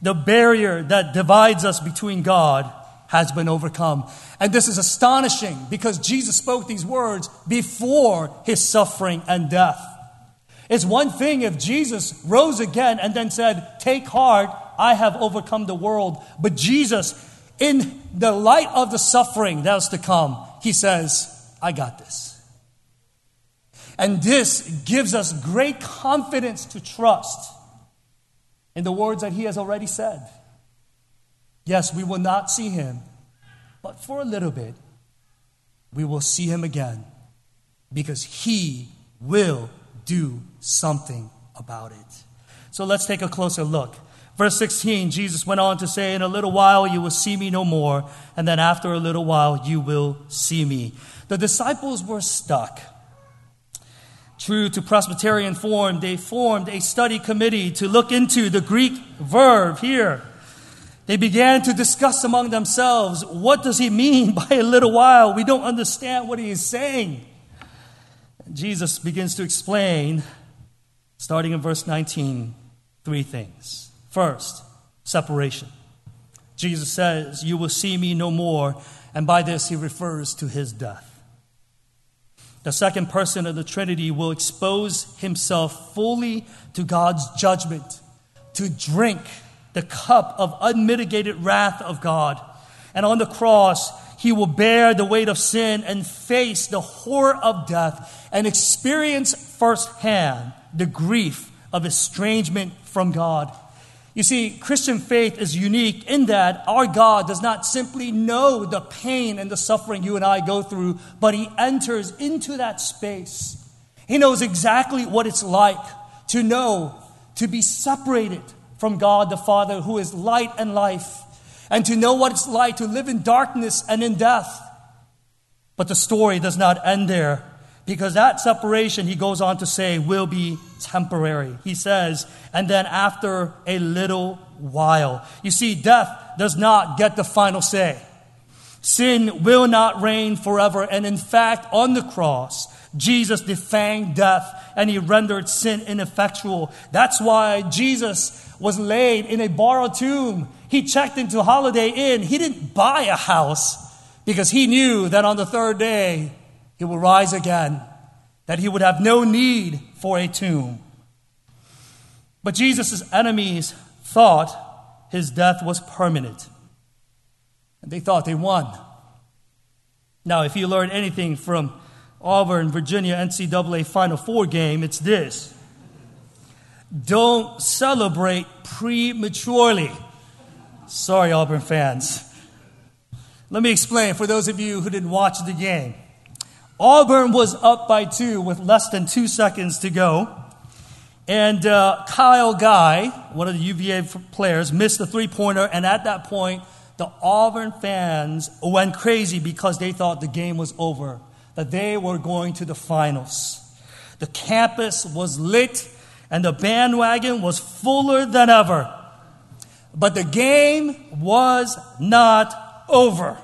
The 0.00 0.14
barrier 0.14 0.82
that 0.84 1.12
divides 1.12 1.64
us 1.64 1.78
between 1.78 2.22
God 2.22 2.72
has 3.08 3.32
been 3.32 3.48
overcome. 3.48 4.08
And 4.40 4.52
this 4.52 4.68
is 4.68 4.78
astonishing 4.78 5.58
because 5.70 5.98
Jesus 5.98 6.36
spoke 6.36 6.66
these 6.66 6.86
words 6.86 7.28
before 7.46 8.34
his 8.44 8.62
suffering 8.62 9.22
and 9.26 9.50
death. 9.50 9.80
It's 10.68 10.84
one 10.84 11.10
thing 11.10 11.42
if 11.42 11.58
Jesus 11.58 12.20
rose 12.26 12.60
again 12.60 12.98
and 13.00 13.14
then 13.14 13.30
said, 13.30 13.80
Take 13.80 14.06
heart, 14.06 14.50
I 14.78 14.94
have 14.94 15.16
overcome 15.16 15.66
the 15.66 15.74
world. 15.74 16.22
But 16.38 16.54
Jesus, 16.54 17.14
in 17.58 18.02
the 18.14 18.32
light 18.32 18.68
of 18.74 18.90
the 18.90 18.98
suffering 18.98 19.62
that 19.62 19.74
was 19.74 19.88
to 19.88 19.98
come, 19.98 20.36
he 20.62 20.72
says, 20.72 21.34
I 21.62 21.72
got 21.72 21.98
this. 21.98 22.40
And 23.98 24.22
this 24.22 24.68
gives 24.84 25.14
us 25.14 25.32
great 25.44 25.80
confidence 25.80 26.66
to 26.66 26.80
trust 26.82 27.52
in 28.76 28.84
the 28.84 28.92
words 28.92 29.22
that 29.22 29.32
he 29.32 29.44
has 29.44 29.58
already 29.58 29.86
said. 29.86 30.28
Yes, 31.64 31.94
we 31.94 32.04
will 32.04 32.20
not 32.20 32.50
see 32.50 32.68
him, 32.68 33.00
but 33.82 34.00
for 34.00 34.20
a 34.20 34.24
little 34.24 34.52
bit, 34.52 34.74
we 35.92 36.04
will 36.04 36.20
see 36.20 36.46
him 36.46 36.62
again 36.62 37.04
because 37.92 38.22
he 38.22 38.88
will 39.20 39.68
do 40.08 40.40
something 40.58 41.30
about 41.54 41.92
it. 41.92 42.24
So 42.70 42.84
let's 42.84 43.04
take 43.04 43.20
a 43.20 43.28
closer 43.28 43.62
look. 43.62 43.94
Verse 44.38 44.56
16, 44.56 45.10
Jesus 45.10 45.46
went 45.46 45.60
on 45.60 45.76
to 45.78 45.86
say, 45.86 46.14
In 46.14 46.22
a 46.22 46.28
little 46.28 46.50
while 46.50 46.86
you 46.86 47.02
will 47.02 47.10
see 47.10 47.36
me 47.36 47.50
no 47.50 47.64
more, 47.64 48.08
and 48.36 48.48
then 48.48 48.58
after 48.58 48.92
a 48.92 48.98
little 48.98 49.24
while 49.24 49.60
you 49.64 49.80
will 49.80 50.16
see 50.28 50.64
me. 50.64 50.94
The 51.28 51.36
disciples 51.36 52.02
were 52.02 52.22
stuck. 52.22 52.80
True 54.38 54.68
to 54.70 54.80
Presbyterian 54.80 55.54
form, 55.54 56.00
they 56.00 56.16
formed 56.16 56.68
a 56.68 56.80
study 56.80 57.18
committee 57.18 57.70
to 57.72 57.88
look 57.88 58.10
into 58.10 58.48
the 58.48 58.60
Greek 58.60 58.94
verb 59.20 59.78
here. 59.80 60.22
They 61.06 61.16
began 61.16 61.62
to 61.62 61.72
discuss 61.74 62.22
among 62.24 62.50
themselves 62.50 63.26
what 63.26 63.62
does 63.62 63.78
he 63.78 63.90
mean 63.90 64.34
by 64.48 64.48
a 64.52 64.62
little 64.62 64.92
while? 64.92 65.34
We 65.34 65.44
don't 65.44 65.64
understand 65.64 66.28
what 66.28 66.38
he 66.38 66.50
is 66.50 66.64
saying. 66.64 67.27
Jesus 68.52 68.98
begins 68.98 69.34
to 69.36 69.42
explain, 69.42 70.22
starting 71.18 71.52
in 71.52 71.60
verse 71.60 71.86
19, 71.86 72.54
three 73.04 73.22
things. 73.22 73.90
First, 74.10 74.62
separation. 75.04 75.68
Jesus 76.56 76.92
says, 76.92 77.44
You 77.44 77.56
will 77.56 77.68
see 77.68 77.96
me 77.96 78.14
no 78.14 78.30
more, 78.30 78.80
and 79.14 79.26
by 79.26 79.42
this 79.42 79.68
he 79.68 79.76
refers 79.76 80.34
to 80.34 80.48
his 80.48 80.72
death. 80.72 81.04
The 82.64 82.72
second 82.72 83.08
person 83.08 83.46
of 83.46 83.54
the 83.54 83.64
Trinity 83.64 84.10
will 84.10 84.30
expose 84.30 85.16
himself 85.18 85.94
fully 85.94 86.44
to 86.74 86.84
God's 86.84 87.24
judgment, 87.40 88.00
to 88.54 88.68
drink 88.68 89.20
the 89.72 89.82
cup 89.82 90.34
of 90.38 90.56
unmitigated 90.60 91.44
wrath 91.44 91.80
of 91.82 92.00
God. 92.00 92.40
And 92.94 93.06
on 93.06 93.18
the 93.18 93.26
cross, 93.26 93.92
he 94.18 94.32
will 94.32 94.46
bear 94.46 94.94
the 94.94 95.04
weight 95.04 95.28
of 95.28 95.38
sin 95.38 95.84
and 95.84 96.04
face 96.04 96.66
the 96.66 96.80
horror 96.80 97.36
of 97.36 97.68
death 97.68 98.28
and 98.32 98.46
experience 98.46 99.34
firsthand 99.56 100.52
the 100.74 100.86
grief 100.86 101.52
of 101.72 101.86
estrangement 101.86 102.72
from 102.82 103.12
God. 103.12 103.54
You 104.14 104.24
see, 104.24 104.58
Christian 104.58 104.98
faith 104.98 105.38
is 105.38 105.56
unique 105.56 106.10
in 106.10 106.26
that 106.26 106.64
our 106.66 106.88
God 106.88 107.28
does 107.28 107.40
not 107.40 107.64
simply 107.64 108.10
know 108.10 108.64
the 108.64 108.80
pain 108.80 109.38
and 109.38 109.48
the 109.48 109.56
suffering 109.56 110.02
you 110.02 110.16
and 110.16 110.24
I 110.24 110.44
go 110.44 110.64
through, 110.64 110.98
but 111.20 111.34
He 111.34 111.48
enters 111.56 112.10
into 112.16 112.56
that 112.56 112.80
space. 112.80 113.64
He 114.08 114.18
knows 114.18 114.42
exactly 114.42 115.06
what 115.06 115.28
it's 115.28 115.44
like 115.44 115.78
to 116.28 116.42
know, 116.42 117.00
to 117.36 117.46
be 117.46 117.62
separated 117.62 118.42
from 118.78 118.98
God 118.98 119.30
the 119.30 119.36
Father, 119.36 119.80
who 119.80 119.98
is 119.98 120.12
light 120.12 120.50
and 120.58 120.74
life 120.74 121.22
and 121.70 121.84
to 121.86 121.96
know 121.96 122.14
what 122.14 122.32
it's 122.32 122.48
like 122.48 122.76
to 122.76 122.86
live 122.86 123.08
in 123.08 123.22
darkness 123.22 123.84
and 123.88 124.02
in 124.02 124.14
death. 124.14 124.62
But 125.76 125.88
the 125.88 125.94
story 125.94 126.38
does 126.40 126.56
not 126.56 126.86
end 126.86 127.08
there 127.08 127.44
because 127.86 128.14
that 128.14 128.40
separation, 128.40 129.06
he 129.06 129.14
goes 129.14 129.40
on 129.40 129.58
to 129.58 129.66
say, 129.66 129.98
will 129.98 130.26
be 130.26 130.58
temporary. 130.80 131.56
He 131.64 131.74
says, 131.74 132.26
and 132.52 132.68
then 132.68 132.84
after 132.86 133.54
a 133.66 133.78
little 133.78 134.36
while. 134.58 135.26
You 135.42 135.50
see, 135.50 135.74
death 135.74 136.08
does 136.38 136.56
not 136.56 136.98
get 136.98 137.16
the 137.16 137.24
final 137.24 137.62
say. 137.62 138.00
Sin 138.80 139.42
will 139.42 139.68
not 139.68 140.02
reign 140.02 140.36
forever. 140.36 140.82
And 140.82 141.06
in 141.06 141.16
fact, 141.16 141.66
on 141.72 141.94
the 141.94 142.02
cross, 142.02 142.66
Jesus 142.96 143.42
defanged 143.42 144.14
death 144.14 144.72
and 144.76 144.88
he 144.88 144.98
rendered 144.98 145.48
sin 145.48 145.80
ineffectual. 145.82 146.72
That's 146.92 147.20
why 147.20 147.62
Jesus 147.62 148.44
was 148.58 148.78
laid 148.78 149.26
in 149.26 149.40
a 149.40 149.48
borrowed 149.48 149.94
tomb 149.94 150.48
he 150.68 150.82
checked 150.82 151.18
into 151.18 151.42
Holiday 151.42 151.88
Inn. 151.88 152.22
He 152.22 152.38
didn't 152.38 152.74
buy 152.74 153.02
a 153.02 153.16
house 153.16 153.76
because 154.24 154.50
he 154.50 154.66
knew 154.66 155.08
that 155.08 155.24
on 155.24 155.36
the 155.36 155.46
third 155.46 155.78
day 155.78 156.32
he 156.76 156.84
would 156.84 157.00
rise 157.00 157.32
again, 157.32 157.80
that 158.46 158.58
he 158.58 158.68
would 158.68 158.82
have 158.82 159.00
no 159.00 159.24
need 159.24 159.80
for 159.94 160.18
a 160.18 160.28
tomb. 160.28 160.80
But 162.42 162.54
Jesus' 162.54 163.10
enemies 163.12 163.72
thought 164.02 165.08
his 165.10 165.30
death 165.30 165.62
was 165.64 165.80
permanent. 165.80 166.48
And 167.82 167.90
they 167.90 168.00
thought 168.00 168.24
they 168.24 168.34
won. 168.34 168.66
Now, 170.24 170.42
if 170.42 170.56
you 170.56 170.66
learn 170.66 170.90
anything 170.90 171.36
from 171.36 171.72
Auburn, 172.20 172.70
Virginia 172.70 173.14
NCAA 173.14 173.86
Final 173.86 174.16
Four 174.16 174.46
game, 174.46 174.82
it's 174.82 174.98
this 174.98 175.54
don't 177.04 177.60
celebrate 177.60 178.46
prematurely. 178.64 179.90
Sorry, 180.88 181.32
Auburn 181.32 181.60
fans. 181.60 182.24
Let 183.50 183.62
me 183.62 183.70
explain 183.70 184.14
for 184.14 184.26
those 184.26 184.48
of 184.48 184.58
you 184.58 184.80
who 184.80 184.88
didn't 184.88 185.10
watch 185.10 185.36
the 185.44 185.52
game. 185.52 185.92
Auburn 186.80 187.32
was 187.32 187.54
up 187.56 187.86
by 187.86 188.06
two 188.06 188.40
with 188.40 188.58
less 188.58 188.88
than 188.88 189.04
two 189.04 189.28
seconds 189.28 189.80
to 189.80 189.90
go. 189.90 190.34
And 191.26 191.66
uh, 191.66 192.06
Kyle 192.08 192.54
Guy, 192.54 193.08
one 193.34 193.48
of 193.48 193.54
the 193.54 193.60
UVA 193.60 194.08
players, 194.32 194.72
missed 194.72 194.96
the 194.96 195.06
three 195.06 195.28
pointer. 195.28 195.68
And 195.70 195.84
at 195.84 196.04
that 196.04 196.24
point, 196.24 196.62
the 196.96 197.10
Auburn 197.20 197.72
fans 197.82 198.48
went 198.62 198.96
crazy 198.96 199.40
because 199.40 199.78
they 199.78 199.92
thought 199.92 200.22
the 200.22 200.26
game 200.26 200.56
was 200.56 200.72
over, 200.78 201.20
that 201.54 201.70
they 201.70 201.98
were 201.98 202.16
going 202.16 202.54
to 202.54 202.64
the 202.64 202.74
finals. 202.74 203.60
The 204.20 204.26
campus 204.26 205.04
was 205.04 205.38
lit, 205.38 205.86
and 206.30 206.42
the 206.42 206.52
bandwagon 206.52 207.42
was 207.42 207.58
fuller 207.58 208.24
than 208.24 208.48
ever. 208.48 208.97
But 209.98 210.14
the 210.14 210.22
game 210.22 211.20
was 211.20 211.76
not 211.98 212.54
over. 212.88 213.36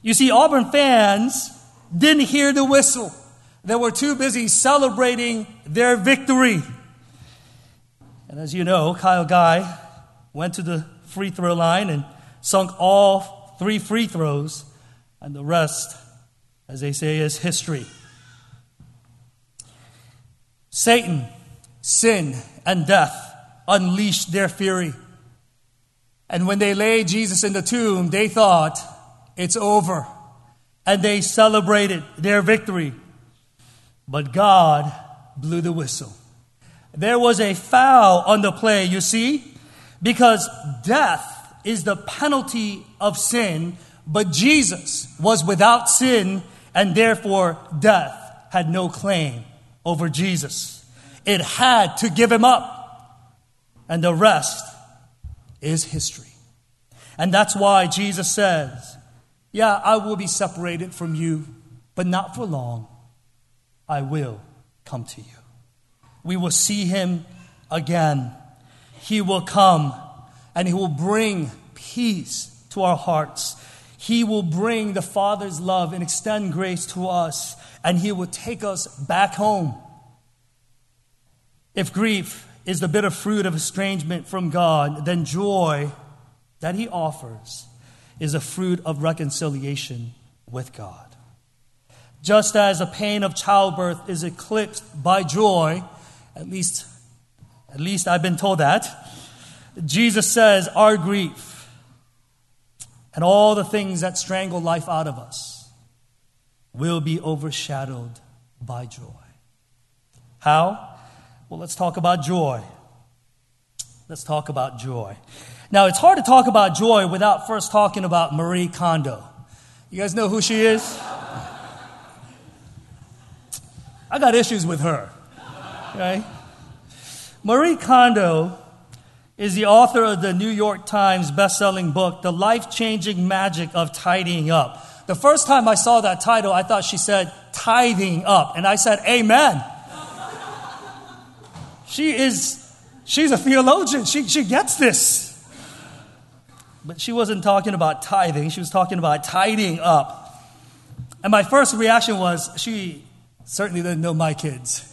You 0.00 0.14
see, 0.14 0.30
Auburn 0.30 0.70
fans 0.70 1.50
didn't 1.96 2.22
hear 2.22 2.54
the 2.54 2.64
whistle. 2.64 3.12
They 3.62 3.74
were 3.74 3.90
too 3.90 4.14
busy 4.14 4.48
celebrating 4.48 5.46
their 5.66 5.96
victory. 5.96 6.62
And 8.28 8.40
as 8.40 8.54
you 8.54 8.64
know, 8.64 8.94
Kyle 8.94 9.26
Guy 9.26 9.78
went 10.32 10.54
to 10.54 10.62
the 10.62 10.86
free 11.04 11.30
throw 11.30 11.52
line 11.52 11.90
and 11.90 12.04
sunk 12.40 12.70
all 12.78 13.54
three 13.58 13.78
free 13.78 14.06
throws, 14.06 14.64
and 15.20 15.34
the 15.34 15.44
rest, 15.44 15.96
as 16.68 16.80
they 16.80 16.92
say, 16.92 17.18
is 17.18 17.38
history. 17.38 17.86
Satan, 20.70 21.26
sin, 21.82 22.36
and 22.64 22.86
death 22.86 23.14
unleashed 23.66 24.32
their 24.32 24.48
fury. 24.48 24.94
And 26.28 26.46
when 26.46 26.58
they 26.58 26.74
laid 26.74 27.08
Jesus 27.08 27.44
in 27.44 27.52
the 27.52 27.62
tomb, 27.62 28.10
they 28.10 28.28
thought, 28.28 28.78
it's 29.36 29.56
over. 29.56 30.06
And 30.84 31.02
they 31.02 31.20
celebrated 31.20 32.02
their 32.18 32.42
victory. 32.42 32.92
But 34.08 34.32
God 34.32 34.92
blew 35.36 35.60
the 35.60 35.72
whistle. 35.72 36.12
There 36.94 37.18
was 37.18 37.40
a 37.40 37.54
foul 37.54 38.24
on 38.26 38.40
the 38.40 38.52
play, 38.52 38.84
you 38.84 39.00
see, 39.00 39.44
because 40.02 40.48
death 40.84 41.54
is 41.64 41.84
the 41.84 41.96
penalty 41.96 42.86
of 43.00 43.18
sin, 43.18 43.76
but 44.06 44.30
Jesus 44.30 45.14
was 45.20 45.44
without 45.44 45.88
sin, 45.90 46.42
and 46.74 46.94
therefore 46.94 47.58
death 47.78 48.14
had 48.50 48.70
no 48.70 48.88
claim 48.88 49.44
over 49.84 50.08
Jesus. 50.08 50.84
It 51.24 51.40
had 51.40 51.96
to 51.98 52.08
give 52.08 52.30
him 52.30 52.44
up. 52.44 52.72
And 53.88 54.02
the 54.02 54.14
rest 54.14 54.64
is 55.66 55.84
history. 55.84 56.32
And 57.18 57.32
that's 57.32 57.56
why 57.56 57.86
Jesus 57.86 58.30
says, 58.30 58.96
Yeah, 59.52 59.80
I 59.84 59.96
will 59.96 60.16
be 60.16 60.26
separated 60.26 60.94
from 60.94 61.14
you, 61.14 61.46
but 61.94 62.06
not 62.06 62.34
for 62.34 62.44
long. 62.44 62.88
I 63.88 64.02
will 64.02 64.40
come 64.84 65.04
to 65.04 65.20
you. 65.20 65.38
We 66.24 66.36
will 66.36 66.50
see 66.50 66.84
him 66.84 67.24
again. 67.70 68.32
He 69.00 69.20
will 69.20 69.42
come 69.42 69.94
and 70.54 70.66
he 70.66 70.74
will 70.74 70.88
bring 70.88 71.50
peace 71.74 72.64
to 72.70 72.82
our 72.82 72.96
hearts. 72.96 73.56
He 73.98 74.24
will 74.24 74.42
bring 74.42 74.92
the 74.92 75.02
Father's 75.02 75.60
love 75.60 75.92
and 75.92 76.02
extend 76.02 76.52
grace 76.52 76.86
to 76.94 77.08
us, 77.08 77.56
and 77.82 77.98
he 77.98 78.12
will 78.12 78.26
take 78.26 78.62
us 78.62 78.86
back 78.86 79.34
home. 79.34 79.74
If 81.74 81.92
grief 81.92 82.46
is 82.66 82.80
the 82.80 82.88
bitter 82.88 83.10
fruit 83.10 83.46
of 83.46 83.54
estrangement 83.54 84.26
from 84.26 84.50
God, 84.50 85.06
then 85.06 85.24
joy 85.24 85.90
that 86.60 86.74
he 86.74 86.88
offers 86.88 87.66
is 88.18 88.34
a 88.34 88.40
fruit 88.40 88.80
of 88.84 89.02
reconciliation 89.02 90.12
with 90.50 90.72
God. 90.72 91.16
Just 92.22 92.56
as 92.56 92.80
the 92.80 92.86
pain 92.86 93.22
of 93.22 93.36
childbirth 93.36 94.10
is 94.10 94.24
eclipsed 94.24 95.00
by 95.00 95.22
joy, 95.22 95.82
at 96.34 96.50
least, 96.50 96.86
at 97.72 97.78
least 97.78 98.08
I've 98.08 98.22
been 98.22 98.36
told 98.36 98.58
that, 98.58 98.84
Jesus 99.84 100.30
says 100.30 100.66
our 100.68 100.96
grief 100.96 101.68
and 103.14 103.22
all 103.22 103.54
the 103.54 103.64
things 103.64 104.00
that 104.00 104.18
strangle 104.18 104.60
life 104.60 104.88
out 104.88 105.06
of 105.06 105.18
us 105.18 105.68
will 106.72 107.00
be 107.00 107.20
overshadowed 107.20 108.18
by 108.60 108.86
joy. 108.86 109.02
How? 110.40 110.95
Well, 111.48 111.60
let's 111.60 111.76
talk 111.76 111.96
about 111.96 112.22
joy. 112.22 112.60
Let's 114.08 114.24
talk 114.24 114.48
about 114.48 114.78
joy. 114.80 115.16
Now, 115.70 115.86
it's 115.86 115.98
hard 115.98 116.16
to 116.18 116.24
talk 116.24 116.48
about 116.48 116.74
joy 116.74 117.06
without 117.06 117.46
first 117.46 117.70
talking 117.70 118.04
about 118.04 118.34
Marie 118.34 118.66
Kondo. 118.66 119.22
You 119.90 119.98
guys 120.00 120.12
know 120.12 120.28
who 120.28 120.40
she 120.42 120.62
is? 120.62 120.98
I 124.10 124.18
got 124.18 124.34
issues 124.34 124.66
with 124.66 124.80
her. 124.80 125.08
Right? 125.94 126.24
Marie 127.44 127.76
Kondo 127.76 128.58
is 129.38 129.54
the 129.54 129.66
author 129.66 130.04
of 130.04 130.22
the 130.22 130.32
New 130.32 130.48
York 130.48 130.84
Times 130.84 131.30
best-selling 131.30 131.92
book, 131.92 132.22
The 132.22 132.32
Life-Changing 132.32 133.28
Magic 133.28 133.70
of 133.72 133.92
Tidying 133.92 134.50
Up. 134.50 135.06
The 135.06 135.14
first 135.14 135.46
time 135.46 135.68
I 135.68 135.76
saw 135.76 136.00
that 136.00 136.20
title, 136.20 136.52
I 136.52 136.64
thought 136.64 136.82
she 136.82 136.96
said 136.96 137.32
tithing 137.52 138.24
up, 138.24 138.56
and 138.56 138.66
I 138.66 138.74
said, 138.74 138.98
Amen. 139.06 139.62
She 141.96 142.14
is 142.14 142.62
she's 143.06 143.30
a 143.30 143.38
theologian. 143.38 144.04
She, 144.04 144.28
she 144.28 144.44
gets 144.44 144.76
this. 144.76 145.32
But 146.84 147.00
she 147.00 147.12
wasn't 147.12 147.42
talking 147.42 147.72
about 147.72 148.02
tithing, 148.02 148.50
she 148.50 148.60
was 148.60 148.70
talking 148.70 148.98
about 148.98 149.24
tidying 149.24 149.80
up. 149.80 150.22
And 151.24 151.30
my 151.30 151.42
first 151.42 151.74
reaction 151.74 152.18
was, 152.18 152.50
she 152.56 153.02
certainly 153.44 153.82
didn't 153.82 154.02
know 154.02 154.14
my 154.14 154.34
kids. 154.34 154.92